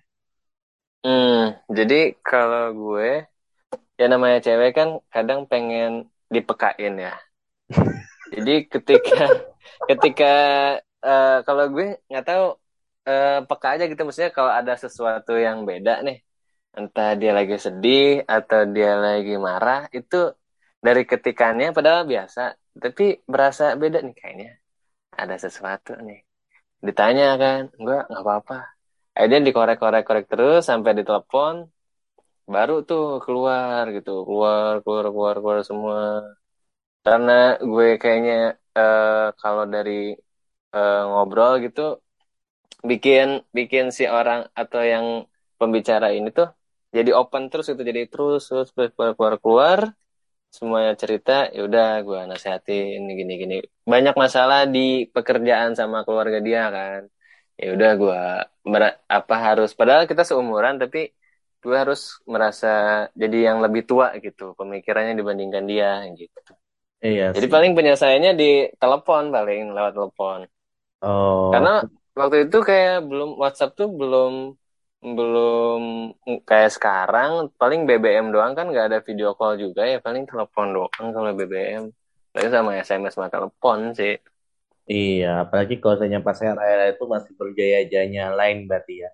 Hmm, 1.04 1.54
jadi 1.78 1.94
kalau 2.28 2.62
gue, 2.80 3.06
ya 4.00 4.06
namanya 4.12 4.38
cewek 4.44 4.70
kan 4.78 4.88
kadang 5.14 5.40
pengen 5.50 6.08
dipekain 6.32 6.94
ya. 7.00 7.14
Jadi 8.34 8.52
ketika 8.72 9.16
ketika 9.90 10.32
eh, 11.02 11.38
kalau 11.46 11.64
gue 11.74 11.86
nggak 12.10 12.26
tahu 12.26 12.44
eh, 13.08 13.38
peka 13.48 13.68
aja 13.78 13.84
gitu 13.90 14.02
maksudnya 14.06 14.32
kalau 14.34 14.52
ada 14.52 14.74
sesuatu 14.74 15.32
yang 15.46 15.58
beda 15.68 16.02
nih, 16.06 16.18
entah 16.78 17.10
dia 17.20 17.32
lagi 17.38 17.56
sedih 17.56 18.22
atau 18.26 18.60
dia 18.74 18.90
lagi 18.98 19.34
marah, 19.46 19.88
itu 19.98 20.16
dari 20.86 21.02
ketikannya 21.10 21.72
padahal 21.76 22.04
biasa, 22.12 22.40
tapi 22.82 23.04
berasa 23.26 23.64
beda 23.80 23.98
nih 24.06 24.14
kayaknya. 24.18 24.50
Ada 25.16 25.36
sesuatu 25.48 25.96
nih. 26.06 26.20
Ditanya 26.86 27.24
kan, 27.42 27.60
enggak, 27.80 28.02
nggak 28.10 28.22
apa-apa. 28.24 28.58
Akhirnya 29.16 29.40
dikorek-korek-korek 29.48 30.24
terus 30.28 30.62
sampai 30.68 30.92
ditelepon, 30.98 31.54
baru 32.54 32.72
tuh 32.88 33.02
keluar 33.24 33.82
gitu, 33.96 34.10
keluar, 34.28 34.72
keluar, 34.84 35.04
keluar, 35.14 35.34
keluar 35.42 35.60
semua. 35.70 35.98
Karena 37.04 37.32
gue 37.70 37.86
kayaknya 38.02 38.34
eh, 38.78 39.26
kalau 39.40 39.64
dari 39.74 39.90
eh, 40.76 40.96
ngobrol 41.10 41.52
gitu, 41.64 41.80
bikin 42.90 43.26
bikin 43.56 43.84
si 43.96 44.04
orang 44.18 44.40
atau 44.60 44.80
yang 44.92 45.06
pembicara 45.60 46.06
ini 46.16 46.28
tuh 46.38 46.48
jadi 46.96 47.10
open 47.20 47.42
terus 47.50 47.66
gitu, 47.72 47.82
jadi 47.90 48.00
terus 48.12 48.40
terus 48.48 48.68
keluar 48.74 49.12
keluar 49.16 49.34
keluar. 49.42 49.80
Semuanya 50.56 50.92
cerita 51.02 51.32
ya 51.56 51.60
udah 51.68 51.86
gue 52.06 52.18
nasehatin 52.30 52.98
gini 53.20 53.32
gini. 53.42 53.54
Banyak 53.92 54.14
masalah 54.24 54.58
di 54.74 54.80
pekerjaan 55.14 55.72
sama 55.80 55.98
keluarga 56.06 56.38
dia 56.48 56.62
kan. 56.76 57.02
Ya 57.60 57.66
udah 57.76 57.90
gue 58.02 58.18
apa 59.16 59.34
harus 59.46 59.70
padahal 59.78 60.04
kita 60.10 60.22
seumuran 60.28 60.74
tapi 60.82 60.98
gue 61.66 61.76
harus 61.82 62.00
merasa 62.32 62.66
jadi 63.22 63.36
yang 63.48 63.58
lebih 63.64 63.82
tua 63.90 64.06
gitu 64.24 64.42
pemikirannya 64.60 65.14
dibandingkan 65.20 65.64
dia 65.72 65.88
gitu 66.20 66.38
iya 67.02 67.34
jadi 67.34 67.46
sih. 67.46 67.54
paling 67.54 67.72
penyelesaiannya 67.76 68.32
di 68.40 68.46
telepon 68.82 69.22
paling 69.34 69.60
lewat 69.76 69.92
telepon 69.96 70.38
karena 71.52 71.70
Oh, 71.80 71.88
waktu 72.18 72.36
itu 72.44 72.56
kayak 72.68 72.92
belum 73.08 73.28
WhatsApp 73.42 73.70
tuh 73.78 73.88
belum 74.00 74.32
belum 75.16 75.80
kayak 76.48 76.70
sekarang 76.76 77.30
paling 77.60 77.80
BBM 77.88 78.26
doang 78.34 78.52
kan 78.58 78.64
nggak 78.70 78.86
ada 78.88 78.98
video 79.08 79.28
call 79.38 79.54
juga 79.62 79.80
ya 79.92 79.96
paling 80.06 80.24
telepon 80.30 80.66
doang 80.76 81.06
kalau 81.14 81.30
BBM 81.38 81.82
paling 82.32 82.50
sama 82.54 82.70
SMS 82.86 83.12
sama 83.16 83.28
telepon 83.34 83.78
sih 83.98 84.12
iya. 84.92 85.26
Apalagi 85.44 85.74
kalau 85.80 85.94
misalnya 85.96 86.20
pas 86.26 86.38
era-era 86.48 86.84
itu 86.92 87.04
masih 87.14 87.32
berjaya-jayanya 87.40 88.22
lain 88.38 88.56
berarti 88.68 88.92
ya. 89.04 89.08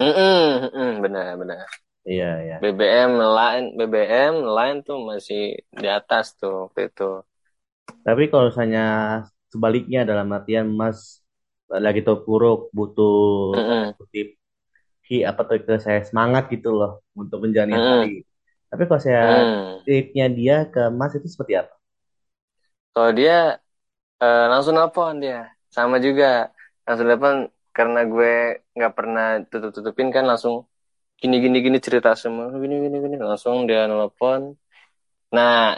Mm-mm, 0.00 1.00
benar 1.04 1.26
benar 1.40 1.66
Iya, 2.06 2.26
iya. 2.44 2.56
BBM 2.62 3.12
lain 3.36 3.64
BBM 3.78 4.34
lain 4.56 4.76
tuh 4.86 4.98
masih 5.10 5.40
di 5.82 5.88
atas 5.98 6.24
tuh 6.40 6.50
waktu 6.64 6.80
itu 6.88 7.04
Tapi 8.06 8.22
kalau 8.30 8.44
misalnya 8.50 8.80
sebaliknya 9.52 9.98
dalam 10.10 10.28
artian 10.36 10.66
Mas 10.80 10.98
lagi 11.86 12.00
terpuruk 12.06 12.58
butuh 12.76 13.14
Mm-mm, 13.54 13.94
kutip 13.98 14.26
hi 15.08 15.16
apa 15.30 15.40
tuh 15.48 15.56
ke 15.68 15.74
saya 15.86 16.00
semangat 16.10 16.44
gitu 16.54 16.68
loh 16.78 16.90
untuk 17.20 17.38
menjalani 17.44 17.76
hari. 17.88 18.06
mm-mm, 18.06 18.16
Tapi 18.70 18.82
kalau 18.88 19.02
saya 19.06 19.22
mm. 19.22 19.86
tipnya 19.86 20.26
dia 20.38 20.54
ke 20.74 20.80
Mas 20.98 21.12
itu 21.18 21.28
seperti 21.34 21.54
apa? 21.62 21.74
kalau 22.92 23.10
dia 23.18 23.32
eh, 24.22 24.38
langsung 24.52 24.74
nelpon 24.76 25.14
dia 25.24 25.36
sama 25.76 25.96
juga 26.06 26.26
langsung 26.86 27.06
nelpon 27.08 27.36
karena 27.76 28.00
gue 28.12 28.32
nggak 28.76 28.92
pernah 28.98 29.26
tutup 29.50 29.70
tutupin 29.76 30.08
kan 30.16 30.24
langsung 30.30 30.54
gini 31.20 31.36
gini 31.44 31.56
gini 31.66 31.78
cerita 31.86 32.10
semua. 32.22 32.46
Gini 32.62 32.74
gini 32.84 32.96
gini 33.04 33.16
langsung 33.30 33.56
dia 33.68 33.84
nelpon. 33.90 34.42
Nah 35.36 35.76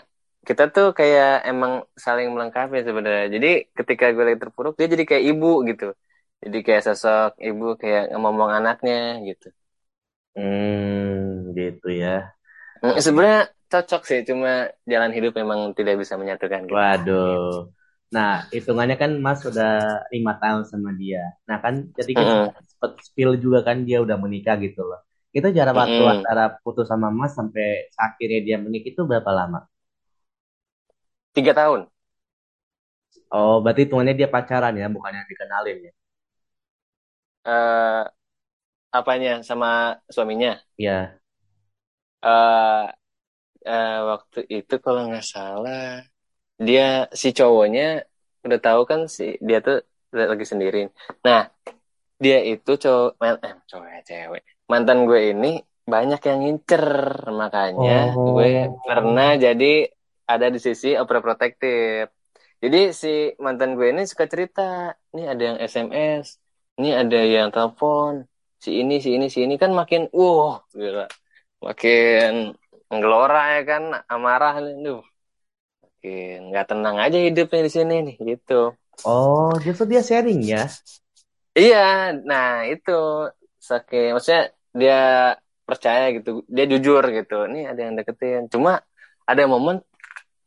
kita 0.49 0.63
tuh 0.75 0.87
kayak 0.99 1.45
emang 1.51 1.73
saling 2.05 2.29
melengkapi 2.35 2.77
sebenarnya. 2.87 3.27
Jadi 3.35 3.51
ketika 3.79 4.05
gue 4.15 4.25
lagi 4.29 4.39
terpuruk 4.43 4.75
dia 4.79 4.87
jadi 4.95 5.05
kayak 5.11 5.25
ibu 5.31 5.53
gitu. 5.71 5.87
Jadi 6.39 6.59
kayak 6.67 6.83
sosok 6.87 7.31
ibu 7.43 7.75
kayak 7.81 8.15
ngomong 8.15 8.51
anaknya 8.59 9.19
gitu. 9.29 9.51
Hmm, 10.39 11.51
gitu 11.59 11.89
ya. 11.91 12.31
Mm, 12.79 12.97
sebenarnya 13.03 13.41
cocok 13.69 14.03
sih 14.07 14.21
cuma 14.23 14.71
jalan 14.87 15.13
hidup 15.13 15.35
memang 15.35 15.75
tidak 15.75 15.99
bisa 15.99 16.15
menyatukan 16.15 16.63
kita. 16.65 16.79
Waduh. 16.79 17.75
Nah, 18.17 18.29
hitungannya 18.57 18.97
kan 19.03 19.11
Mas 19.25 19.39
sudah 19.47 19.69
lima 20.15 20.33
tahun 20.43 20.63
sama 20.73 20.91
dia. 21.01 21.21
Nah, 21.49 21.57
kan 21.65 21.75
jadi 21.99 22.13
kan 22.21 22.29
Mm-mm, 22.29 22.53
sempat 22.71 22.91
spill 23.07 23.31
juga 23.45 23.59
kan 23.69 23.77
dia 23.89 23.99
udah 24.05 24.17
menikah 24.25 24.55
gitu 24.65 24.81
loh. 24.89 25.01
Itu 25.37 25.49
jarak 25.59 25.77
waktu 25.83 26.03
mm-mm. 26.03 26.15
antara 26.15 26.43
putus 26.65 26.87
sama 26.93 27.09
Mas 27.19 27.33
sampai 27.39 27.65
akhirnya 28.07 28.41
dia 28.47 28.57
menikah 28.65 28.89
itu 28.93 29.03
berapa 29.11 29.31
lama? 29.39 29.59
tiga 31.35 31.53
tahun 31.55 31.89
Oh, 33.37 33.55
berarti 33.65 33.81
hitungannya 33.85 34.15
dia 34.21 34.29
pacaran 34.35 34.75
ya, 34.83 34.87
bukannya 34.97 35.23
dikenalin 35.31 35.79
ya? 35.89 35.93
eh 37.45 38.03
apanya 38.99 39.31
sama 39.49 39.69
suaminya 40.15 40.51
Ya. 40.79 41.21
eh 42.25 42.79
eh, 43.69 43.89
waktu 44.11 44.39
itu 44.57 44.75
kalau 44.85 45.01
nggak 45.09 45.25
salah 45.35 45.79
dia 46.67 46.83
si 47.21 47.29
cowoknya 47.39 47.83
udah 48.47 48.59
tahu 48.67 48.81
kan 48.91 49.01
si 49.17 49.23
dia 49.49 49.59
tuh 49.67 49.77
lagi 50.33 50.47
sendiri. 50.53 50.79
Nah 51.27 51.41
dia 52.23 52.37
itu 52.53 52.71
cowok 52.85 53.11
man- 53.23 53.43
eh, 53.47 53.55
cowok 53.71 53.89
cewek 54.09 54.43
mantan 54.71 54.99
gue 55.09 55.21
ini 55.33 55.47
banyak 55.93 56.21
yang 56.29 56.39
ngincer 56.45 56.85
makanya 57.43 57.91
gue 58.35 58.49
pernah 58.89 59.29
Oh. 59.31 59.41
jadi 59.45 59.67
ada 60.33 60.47
di 60.55 60.59
sisi 60.67 60.89
overprotective. 61.03 62.09
Jadi 62.63 62.79
si 63.01 63.09
mantan 63.45 63.71
gue 63.79 63.87
ini 63.95 64.03
suka 64.11 64.25
cerita, 64.33 64.63
nih 65.15 65.25
ada 65.33 65.43
yang 65.49 65.59
SMS, 65.73 66.27
ini 66.79 66.89
ada 67.03 67.19
yang 67.37 67.49
telepon, 67.55 68.27
si 68.65 68.71
ini 68.83 68.95
si 69.05 69.09
ini 69.17 69.27
si 69.35 69.39
ini 69.47 69.55
kan 69.63 69.71
makin, 69.81 70.03
uh, 70.11 70.59
gila, 70.75 71.07
makin 71.67 72.31
ngelora 72.91 73.41
ya 73.57 73.63
kan, 73.71 73.83
amarah 74.15 74.55
nih, 74.65 74.75
duh, 74.85 75.01
nggak 76.03 76.67
tenang 76.71 76.97
aja 77.03 77.19
hidupnya 77.19 77.61
di 77.67 77.73
sini 77.73 77.95
nih, 78.07 78.17
gitu. 78.37 78.75
Oh, 79.07 79.53
justru 79.63 79.85
dia 79.91 80.03
sharing 80.03 80.41
ya? 80.43 80.67
Iya, 81.59 82.15
nah 82.23 82.67
itu 82.71 82.93
saking 83.59 84.15
maksudnya 84.15 84.45
dia 84.75 85.01
percaya 85.69 86.15
gitu, 86.17 86.47
dia 86.47 86.65
jujur 86.71 87.03
gitu. 87.11 87.35
Nih 87.51 87.67
ada 87.71 87.81
yang 87.83 87.95
deketin. 87.99 88.47
Cuma 88.53 88.79
ada 89.27 89.43
momen 89.45 89.83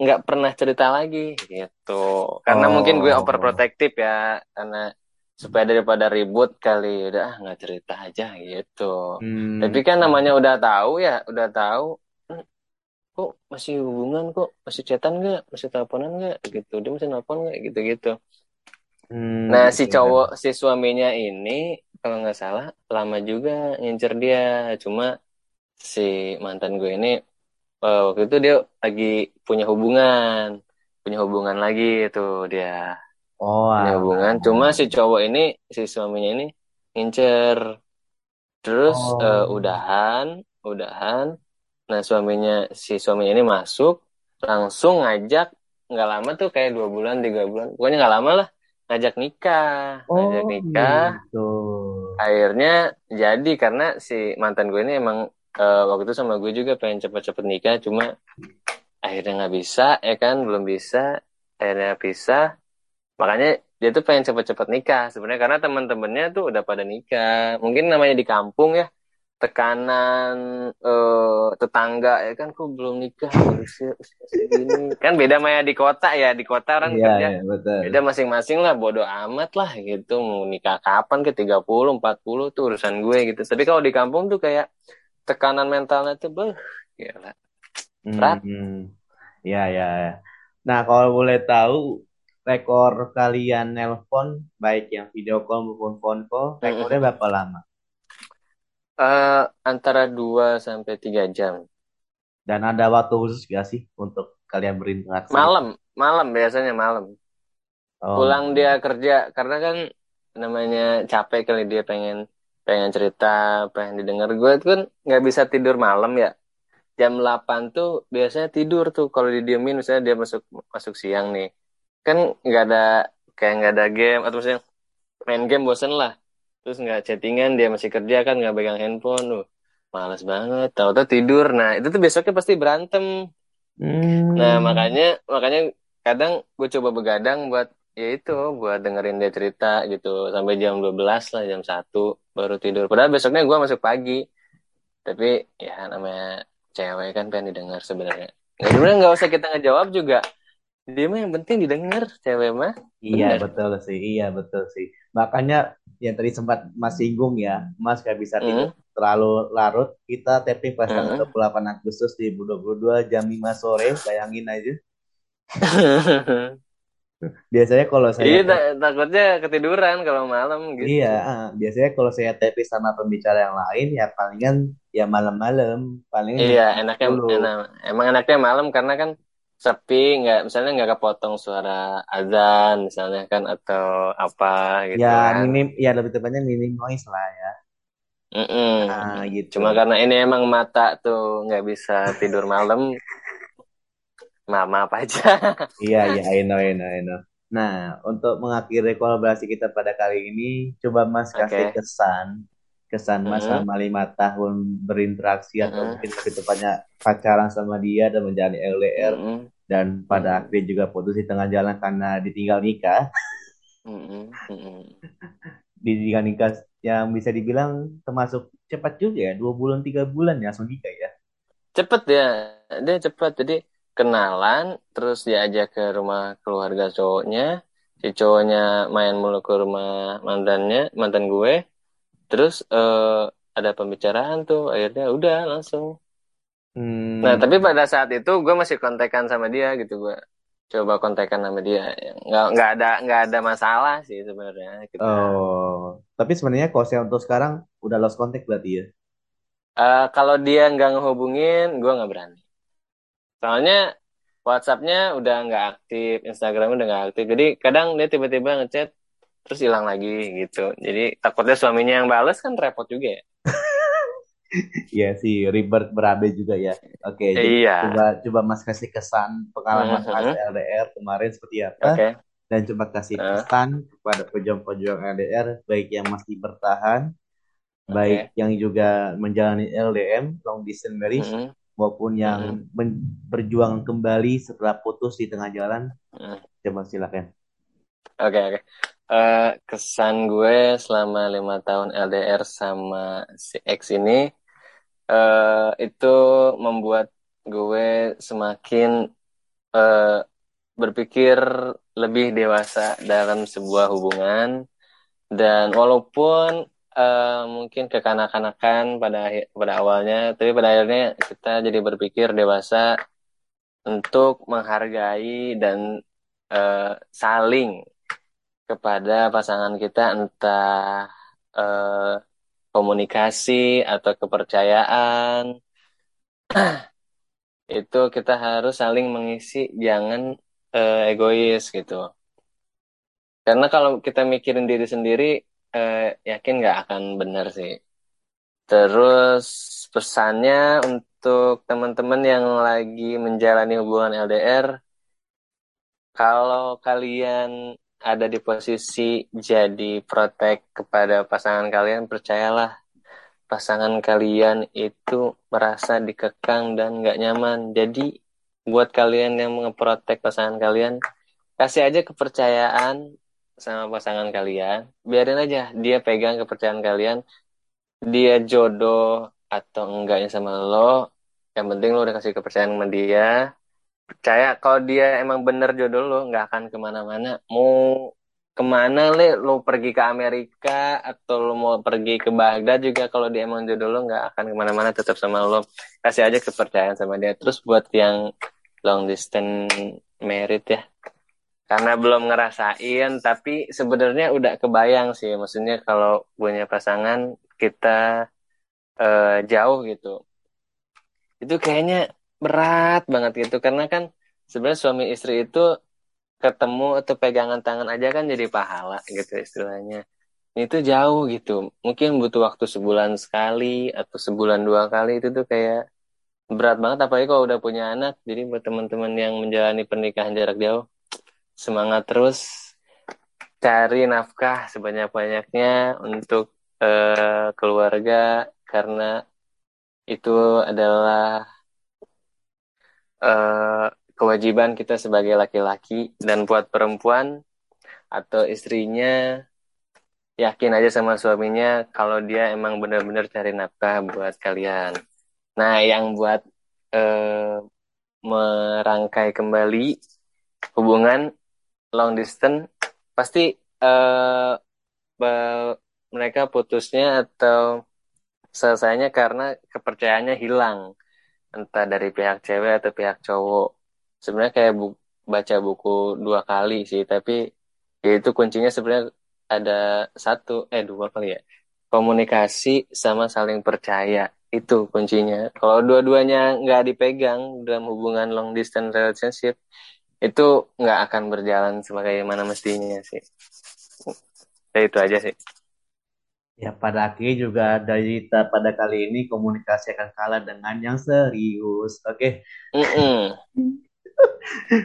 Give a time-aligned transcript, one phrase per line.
[0.01, 2.41] nggak pernah cerita lagi gitu.
[2.41, 3.21] Karena mungkin gue Oh.
[3.21, 4.89] overprotective ya, karena
[5.37, 9.21] supaya daripada ribut kali udah ah, nggak cerita aja gitu.
[9.61, 9.85] Tapi Hmm.
[9.87, 11.85] kan namanya udah tahu ya, udah tahu.
[13.15, 17.37] "Hmm, Kok masih hubungan kok, masih chatan nggak, masih teleponan nggak gitu, dia masih nelpon
[17.43, 18.07] nggak gitu-gitu.
[19.09, 19.93] Hmm, Nah, si iya.
[19.93, 21.49] cowok, si suaminya ini,
[22.01, 22.63] kalau nggak salah,
[22.95, 24.37] lama juga ngincer dia.
[24.83, 25.03] Cuma
[25.93, 26.01] si
[26.45, 27.07] mantan gue ini,
[27.83, 29.03] eh, waktu itu dia lagi
[29.47, 30.47] punya hubungan.
[31.03, 32.19] Punya hubungan lagi itu
[32.53, 32.67] dia.
[33.39, 34.33] Oh, Punya hubungan.
[34.45, 34.77] Cuma alah.
[34.77, 35.39] si cowok ini,
[35.75, 36.45] si suaminya ini,
[36.93, 37.59] ngincer.
[38.63, 39.55] Terus eh, Oh.
[39.55, 40.27] udahan,
[40.69, 41.27] udahan.
[41.91, 42.51] Nah, suaminya,
[42.83, 43.93] si suaminya ini masuk,
[44.49, 45.45] langsung ngajak,
[45.91, 47.67] nggak lama tuh kayak dua bulan, tiga bulan.
[47.75, 48.47] Pokoknya nggak lama lah
[48.87, 49.71] ngajak nikah,
[50.13, 51.37] ngajak Oh, nikah, gitu.
[52.23, 52.67] akhirnya
[53.21, 55.17] jadi karena si mantan gue ini emang
[55.61, 58.03] eh, waktu itu sama gue juga pengen cepet-cepet nikah cuma
[59.05, 60.97] akhirnya nggak bisa ya kan belum bisa
[61.59, 62.43] akhirnya pisah
[63.19, 63.47] makanya
[63.81, 68.25] dia tuh pengen cepet-cepet nikah sebenarnya karena teman-temannya tuh udah pada nikah mungkin namanya di
[68.31, 68.85] kampung ya
[69.41, 70.35] tekanan
[70.77, 74.93] eh, tetangga ya kan kok belum nikah usia, usia segini.
[75.01, 77.27] Kan beda sama ya di kota ya di kota orang Iya, kerja.
[77.33, 77.77] iya, betul.
[77.89, 80.21] beda masing-masing lah bodoh amat lah gitu.
[80.21, 83.41] Mau nikah kapan ke 30 40 tuh urusan gue gitu.
[83.41, 84.69] Tapi kalau di kampung tuh kayak
[85.25, 86.53] tekanan mentalnya tuh beh
[86.95, 87.33] gila.
[88.05, 88.39] Berat.
[88.45, 88.93] Hmm,
[89.41, 90.21] ya, ya.
[90.61, 92.05] Nah, kalau boleh tahu,
[92.45, 97.59] rekor kalian nelpon, baik yang video call maupun phone call, rekornya berapa lama?
[99.01, 101.65] Eh, antara 2 sampai 3 jam.
[102.45, 105.33] Dan ada waktu khusus gak sih untuk kalian berinteraksi?
[105.33, 107.17] Malam malam biasanya malam.
[108.01, 109.75] Oh, pulang dia kerja karena kan
[110.37, 112.29] namanya capek kali dia pengen
[112.65, 113.25] pengen cerita
[113.73, 114.29] pengen didengar.
[114.37, 116.29] Gue tuh kan nggak bisa tidur malam ya.
[116.99, 119.81] Jam 8 tuh biasanya tidur tuh kalau didiemin.
[119.81, 120.41] Misalnya dia masuk
[120.73, 121.49] masuk siang nih.
[122.05, 124.61] Kan nggak ada kayak nggak ada game atau misalnya
[125.25, 126.20] main game bosen lah
[126.61, 129.43] terus nggak chattingan dia masih kerja kan nggak pegang handphone tuh
[129.93, 133.05] malas banget tahu-tahu tidur nah itu tuh besoknya pasti berantem
[134.39, 135.01] Nah, Hmm, makanya
[135.33, 135.59] makanya
[136.05, 137.67] kadang gue coba begadang buat
[137.99, 141.97] ya itu buat dengerin dia cerita gitu sampai jam 12 lah jam satu
[142.37, 142.83] baru tidur.
[142.89, 144.11] Padahal besoknya gue masuk pagi.
[145.05, 145.25] Tapi
[145.65, 146.25] ya namanya
[146.77, 148.27] cewek kan pengen didengar sebenarnya.
[148.57, 150.17] Nggak sebenarnya nggak usah kita ngejawab juga.
[150.95, 152.73] Dia mah yang penting didengar cewek mah.
[153.07, 153.41] iya Bener.
[153.41, 154.85] betul sih, iya betul sih.
[155.17, 155.55] Makanya
[156.03, 157.51] yang tadi sempat Mas singgung ya,
[157.85, 159.25] Mas gak bisa tidur Mm, terlalu
[159.57, 159.87] larut.
[160.09, 161.31] Kita taping pas tanggal mm.
[161.31, 164.71] 28 Agustus di 2022 jam 5 sore, bayangin aja.
[167.53, 171.05] Biasanya kalau saya Iya ta- takutnya ketiduran kalau malam Iya, gitu.
[171.29, 174.55] ah, biasanya kalau saya taping sama pembicara yang lain ya palingan
[174.97, 175.77] ya malam-malam,
[176.11, 176.79] palingan jam Iya, 10.
[176.79, 177.55] enaknya enak.
[177.89, 179.09] Emang enaknya malam karena kan
[179.65, 181.71] sepi, nggak misalnya nggak kepotong suara
[182.15, 183.83] azan misalnya kan atau
[184.23, 184.45] apa
[184.99, 185.41] Ya gitu kan.
[185.41, 187.49] minim, ya lebih tepatnya minim noise lah ya.
[188.87, 189.31] Ah Mm-mm.
[189.35, 189.59] gitu.
[189.59, 192.79] Cuma karena ini emang mata tuh nggak bisa tidur malam,
[194.51, 195.21] maaf maaf aja.
[195.83, 197.19] Iya, iya, I know, I know, I know.
[197.55, 197.71] Nah,
[198.09, 200.43] untuk mengakhiri kolaborasi kita pada kali ini,
[200.81, 201.75] coba Mas kasih Oke.
[201.75, 202.27] kesan,
[202.91, 203.51] kesan Mas Mm-mm.
[203.51, 204.53] sama lima tahun
[204.89, 205.95] berinteraksi atau Mm-mm.
[205.95, 206.71] mungkin lebih tepatnya
[207.05, 209.51] pacaran sama dia dan menjalani LDR Mm-mm.
[209.71, 210.43] dan pada Mm-mm.
[210.43, 213.09] akhirnya juga putus di tengah jalan karena ditinggal nikah.
[215.85, 216.51] Ditinggal nikah
[216.85, 221.09] yang bisa dibilang termasuk cepat juga ya, dua bulan tiga bulan ya langsung nikah ya.
[221.77, 222.21] Cepet ya,
[222.85, 223.31] dia cepet.
[223.39, 223.53] Jadi
[223.97, 227.41] kenalan, terus diajak ke rumah keluarga cowoknya,
[228.01, 228.57] si cowoknya
[228.95, 229.85] main mulu ke rumah
[230.27, 231.51] mantannya, mantan gue,
[232.31, 233.03] terus eh,
[233.57, 235.85] ada pembicaraan tuh, akhirnya udah langsung.
[237.23, 240.15] Nah, Hmm, tapi pada saat itu gue masih kontekan sama dia gitu, gue
[240.73, 241.79] coba kontekan sama dia.
[242.27, 245.09] Nggak nggak ada nggak ada masalah sih sebenarnya kita.
[245.09, 247.53] oh, tapi sebenarnya saya untuk sekarang
[247.85, 248.83] udah lost contact berarti ya.
[249.85, 252.37] Eh, kalau dia nggak ngehubungin, gue nggak berani.
[253.41, 253.73] Soalnya
[254.47, 257.25] WhatsApp-nya udah nggak aktif, Instagram-nya udah nggak aktif.
[257.33, 258.87] Jadi kadang dia tiba-tiba ngechat
[259.45, 260.07] terus hilang lagi
[260.45, 260.71] gitu.
[260.77, 263.21] Jadi takutnya suaminya yang bales kan repot juga ya.
[264.91, 266.75] Iya sih, ribet berabe juga ya.
[267.07, 267.75] Oke, jadi Iya.
[267.87, 270.35] coba coba Mas kasih kesan pengalaman Mas Mhm.
[270.51, 272.07] LDR kemarin seperti apa Oke.
[272.51, 277.15] dan coba kasih Nah, pesan kepada pejuang-pejuang LDR baik yang masih bertahan,
[277.87, 278.35] baik Oke.
[278.35, 281.55] yang juga menjalani LDM long distance marriage Mhm.
[281.79, 282.75] maupun yang Mhm.
[282.75, 282.99] men-
[283.31, 285.87] berjuang kembali setelah putus di tengah jalan.
[286.11, 286.43] Mhm.
[286.67, 287.31] Coba silakan.
[288.19, 288.59] Oke, oke.
[289.13, 294.11] Eh, kesan gue selama lima tahun LDR sama si X ini
[295.11, 296.07] eh, itu
[296.65, 297.07] membuat
[297.53, 297.81] gue
[298.27, 298.89] semakin
[299.77, 300.03] eh,
[300.81, 301.39] berpikir
[302.01, 304.49] lebih dewasa dalam sebuah hubungan.
[305.39, 306.51] Dan walaupun
[306.99, 312.77] eh, mungkin kekanak-kanakan pada akhir- pada awalnya, tapi pada akhirnya kita jadi berpikir dewasa
[313.87, 315.79] untuk menghargai dan
[316.53, 317.81] eh, saling
[318.69, 320.71] kepada pasangan kita entah
[321.57, 322.13] eh,
[322.73, 323.51] komunikasi
[323.93, 325.43] atau kepercayaan.
[327.79, 330.21] Itu kita harus saling mengisi jangan
[330.77, 331.95] eh, egois gitu.
[333.45, 335.23] Karena kalau kita mikirin diri sendiri
[335.75, 335.97] eh,
[336.31, 337.71] yakin nggak akan benar sih.
[338.69, 339.45] Terus
[339.93, 340.53] pesannya
[340.89, 344.67] untuk teman-teman yang lagi menjalani hubungan LDR
[346.17, 347.51] kalau kalian
[348.01, 352.81] ada di posisi jadi protek kepada pasangan kalian percayalah
[353.51, 357.59] pasangan kalian itu merasa dikekang dan nggak nyaman.
[357.75, 358.15] Jadi
[358.63, 361.03] buat kalian yang ngeprotek pasangan kalian,
[361.59, 362.95] kasih aja kepercayaan
[363.59, 364.87] sama pasangan kalian.
[365.03, 367.17] Biarin aja dia pegang kepercayaan kalian.
[368.13, 371.11] Dia jodoh atau enggaknya sama lo.
[371.51, 373.51] Yang penting lo udah kasih kepercayaan sama dia.
[374.11, 377.39] Percaya kalau dia emang bener jodoh lo, nggak akan ke mana-mana.
[377.47, 378.11] Mau
[378.57, 379.39] ke mana le?
[379.39, 383.87] Lo pergi ke Amerika atau lo mau pergi ke Baghdad juga kalau dia emang jodoh
[383.87, 385.63] lo nggak akan ke mana-mana tetap sama lo.
[386.03, 387.31] Kasih aja kepercayaan sama dia.
[387.39, 388.35] Terus buat yang
[388.83, 389.71] long distance
[390.19, 390.83] married ya.
[391.71, 395.31] Karena belum ngerasain tapi sebenarnya udah kebayang sih.
[395.39, 398.27] Maksudnya kalau punya pasangan kita
[398.99, 400.27] eh, jauh gitu.
[401.39, 402.11] Itu kayaknya
[402.43, 404.03] berat banget gitu karena kan
[404.51, 405.59] sebenarnya suami istri itu
[406.43, 409.97] ketemu atau pegangan tangan aja kan jadi pahala gitu istilahnya.
[410.63, 411.51] Itu jauh gitu.
[411.85, 413.65] Mungkin butuh waktu sebulan sekali
[413.99, 415.79] atau sebulan dua kali itu tuh kayak
[416.57, 418.13] berat banget apalagi kalau udah punya anak.
[418.29, 420.83] Jadi buat teman-teman yang menjalani pernikahan jarak jauh,
[421.65, 422.39] semangat terus
[423.63, 425.69] cari nafkah sebanyak-banyaknya
[426.07, 426.43] untuk
[426.83, 429.03] eh, keluarga karena
[430.13, 430.29] itu
[430.69, 431.45] adalah
[433.21, 437.41] uh, kewajiban kita sebagai laki-laki dan buat perempuan
[438.11, 439.41] atau istrinya
[440.35, 444.97] yakin aja sama suaminya kalau dia emang benar-benar cari nafkah buat kalian.
[445.55, 446.41] Nah, yang buat
[446.93, 447.61] uh,
[448.21, 449.97] merangkai kembali
[450.77, 451.33] hubungan
[451.91, 452.69] long distance
[453.17, 454.55] pasti uh,
[456.11, 457.85] mereka putusnya atau
[458.51, 460.97] selesainya karena kepercayaannya hilang
[461.55, 463.67] entah dari pihak cewek atau pihak cowok.
[464.23, 464.85] Sebenarnya kayak bu
[465.33, 465.89] baca buku
[466.25, 467.31] dua kali sih tapi
[468.03, 469.03] ya itu kuncinya sebenarnya
[469.55, 469.71] ada
[470.25, 471.39] satu eh dua kali ya.
[471.91, 475.51] Komunikasi sama saling percaya itu kuncinya.
[475.59, 479.55] Kalau dua-duanya nggak dipegang dalam hubungan long distance relationship
[480.23, 480.41] itu
[480.81, 483.21] nggak akan berjalan sebagaimana mestinya sih.
[484.73, 485.35] Ya itu aja sih
[486.61, 491.97] Ya pada akhirnya juga dari kita pada kali ini komunikasi akan kalah dengan yang serius.
[492.05, 492.45] Oke.
[492.71, 492.77] Okay?
[492.77, 493.21] Mm -mm.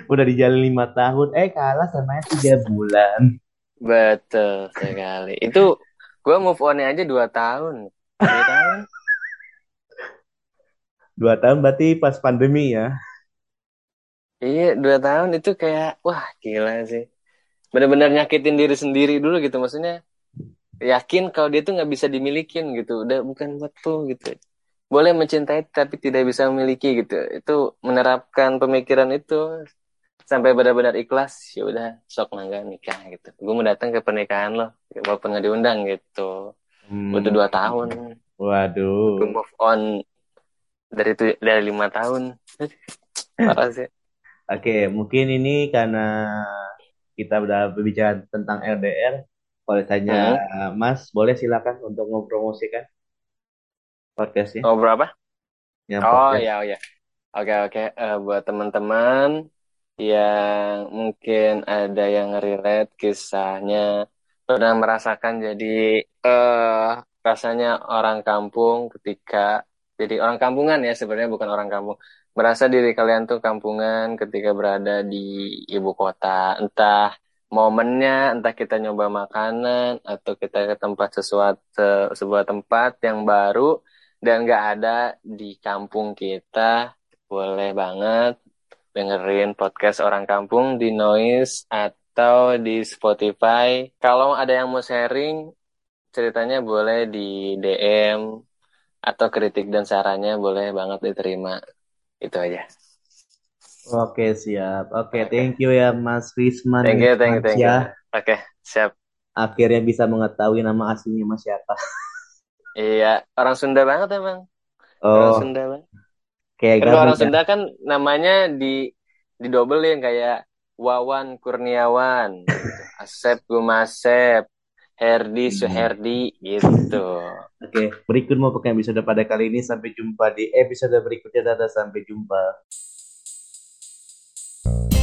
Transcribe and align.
Udah 0.09 0.25
dijalin 0.25 0.73
lima 0.73 0.89
tahun, 0.97 1.37
eh 1.37 1.53
kalah 1.53 1.93
sama 1.93 2.25
tiga 2.33 2.65
bulan. 2.65 3.37
Betul 3.77 4.73
sekali. 4.73 5.37
Itu 5.37 5.77
gue 6.25 6.37
move 6.41 6.65
on 6.65 6.81
aja 6.81 7.05
dua 7.05 7.29
tahun. 7.29 7.93
Dua 8.17 8.43
tahun. 8.49 8.79
dua 11.17 11.35
tahun 11.41 11.59
berarti 11.65 11.97
pas 12.01 12.17
pandemi 12.21 12.73
ya? 12.73 12.97
Iya, 14.41 14.77
dua 14.77 14.97
tahun 15.01 15.41
itu 15.41 15.57
kayak, 15.57 16.01
wah 16.05 16.25
gila 16.41 16.85
sih. 16.85 17.09
Bener-bener 17.73 18.13
nyakitin 18.13 18.57
diri 18.61 18.77
sendiri 18.77 19.15
dulu 19.17 19.41
gitu. 19.41 19.57
Maksudnya, 19.57 20.05
yakin 20.81 21.33
kalau 21.33 21.49
dia 21.49 21.63
tuh 21.65 21.77
nggak 21.77 21.91
bisa 21.91 22.07
dimilikin 22.07 22.77
gitu. 22.77 23.05
Udah 23.05 23.25
bukan 23.25 23.57
buat 23.61 23.73
tuh 23.81 24.09
gitu. 24.11 24.37
Boleh 24.87 25.11
mencintai 25.17 25.67
tapi 25.71 25.99
tidak 25.99 26.29
bisa 26.29 26.47
memiliki 26.47 27.03
gitu. 27.03 27.17
Itu 27.33 27.75
menerapkan 27.83 28.61
pemikiran 28.61 29.11
itu 29.13 29.67
sampai 30.27 30.59
benar-benar 30.59 30.99
ikhlas 30.99 31.55
ya 31.55 31.63
udah 31.71 31.89
sok 32.11 32.35
nangga 32.35 32.67
nikah 32.67 32.99
gitu. 33.11 33.31
Gue 33.39 33.53
mau 33.55 33.67
datang 33.67 33.95
ke 33.95 34.03
pernikahan 34.03 34.59
lo 34.59 34.75
walaupun 34.91 35.35
nggak 35.35 35.45
diundang 35.45 35.87
gitu. 35.87 36.55
Hmm. 36.87 37.11
butuh 37.11 37.35
dua 37.35 37.51
tahun. 37.51 38.19
Waduh. 38.39 39.19
Gue 39.19 39.29
move 39.31 39.55
on 39.59 40.03
dari 40.91 41.19
itu 41.19 41.35
dari 41.43 41.63
lima 41.67 41.91
tahun. 41.91 42.39
Parah 43.39 43.71
sih. 43.75 43.91
Oke 44.47 44.87
mungkin 44.87 45.27
ini 45.35 45.75
karena 45.75 46.31
kita 47.19 47.43
udah 47.43 47.75
berbicara 47.75 48.23
tentang 48.31 48.63
LDR 48.63 49.27
kalau 49.67 49.83
tanya 49.83 50.39
hmm. 50.39 50.79
Mas, 50.79 51.11
boleh 51.11 51.35
silakan 51.35 51.83
untuk 51.83 52.07
mempromosikan 52.07 52.87
podcastnya. 54.15 54.63
Oh 54.63 54.79
berapa? 54.79 55.11
Yang 55.91 56.03
oh 56.07 56.33
ya, 56.39 56.53
oh 56.63 56.65
ya. 56.65 56.79
Oke 57.37 57.55
oke. 57.67 57.83
Uh, 57.99 58.17
buat 58.23 58.43
teman-teman 58.47 59.51
yang 59.99 60.93
mungkin 60.93 61.65
ada 61.67 62.05
yang 62.07 62.37
relate 62.39 62.93
kisahnya 63.01 64.09
pernah 64.47 64.73
merasakan 64.77 65.41
jadi 65.41 66.05
uh, 66.23 67.01
rasanya 67.25 67.83
orang 67.91 68.21
kampung 68.23 68.93
ketika 68.95 69.67
jadi 69.97 70.21
orang 70.23 70.39
kampungan 70.39 70.79
ya 70.85 70.93
sebenarnya 70.93 71.33
bukan 71.33 71.49
orang 71.49 71.69
kampung 71.73 71.97
merasa 72.37 72.69
diri 72.69 72.93
kalian 72.93 73.25
tuh 73.25 73.41
kampungan 73.41 74.15
ketika 74.21 74.53
berada 74.53 75.01
di 75.01 75.17
ibu 75.65 75.91
kota 75.97 76.61
entah 76.61 77.17
momennya 77.51 78.35
entah 78.35 78.55
kita 78.61 78.75
nyoba 78.83 79.07
makanan 79.07 80.03
atau 80.03 80.33
kita 80.35 80.59
ke 80.71 80.77
tempat 80.83 81.09
sesuatu 81.19 82.11
sebuah 82.19 82.45
tempat 82.51 82.99
yang 83.07 83.23
baru 83.23 83.79
dan 84.19 84.37
nggak 84.45 84.65
ada 84.79 85.15
di 85.23 85.55
kampung 85.63 86.19
kita 86.19 86.97
boleh 87.31 87.71
banget 87.75 88.35
dengerin 88.95 89.53
podcast 89.61 89.99
orang 90.01 90.25
kampung 90.25 90.81
di 90.81 90.89
Noise 90.91 91.69
atau 91.69 92.57
di 92.57 92.81
Spotify. 92.81 93.85
Kalau 94.01 94.33
ada 94.33 94.53
yang 94.57 94.73
mau 94.73 94.81
sharing 94.81 95.53
ceritanya 96.15 96.65
boleh 96.65 97.05
di 97.15 97.61
DM 97.61 98.41
atau 99.05 99.27
kritik 99.35 99.69
dan 99.69 99.85
sarannya 99.85 100.41
boleh 100.41 100.73
banget 100.73 101.01
diterima. 101.13 101.61
Itu 102.17 102.37
aja 102.41 102.86
Oke 103.87 104.35
siap. 104.35 104.91
Oke 104.91 105.31
thank 105.31 105.63
you 105.63 105.71
ya 105.71 105.95
Mas 105.95 106.35
Wisman. 106.35 106.83
Thank 106.83 107.03
you 107.03 107.15
thank 107.15 107.39
you 107.39 107.43
thank 107.45 107.61
you. 107.63 107.77
Oke 108.11 108.37
siap. 108.67 108.99
Akhirnya 109.37 109.79
bisa 109.85 110.09
mengetahui 110.09 110.65
nama 110.65 110.91
aslinya 110.91 111.23
Mas 111.23 111.47
siapa. 111.47 111.75
Iya 112.77 113.23
orang 113.39 113.57
Sunda 113.57 113.83
banget 113.87 114.09
emang. 114.19 114.45
Oh. 115.01 115.13
Orang 115.15 115.33
Sunda 115.39 115.63
banget. 115.65 115.89
Kayak 116.57 116.77
kan 116.83 116.95
orang 116.97 117.15
ya? 117.15 117.21
Sunda 117.21 117.41
kan 117.47 117.61
namanya 117.85 118.35
di 118.51 118.91
di 119.37 119.49
dobelin 119.53 120.01
kayak 120.01 120.49
Wawan 120.77 121.41
Kurniawan, 121.41 122.45
Asep 123.03 123.41
Gumasep, 123.49 124.45
Herdi 124.97 125.53
Suherdi 125.53 126.37
gitu. 126.41 127.21
Oke, 127.61 127.93
berikut 128.05 128.37
mau 128.37 128.53
pakai 128.53 128.77
episode 128.77 129.01
pada 129.01 129.25
kali 129.25 129.49
ini. 129.49 129.61
Sampai 129.65 129.93
jumpa 129.97 130.33
di 130.37 130.53
episode 130.53 130.97
berikutnya. 131.01 131.53
Dadah, 131.53 131.69
sampai 131.69 132.05
jumpa. 132.05 132.41
Uh. 134.67 134.96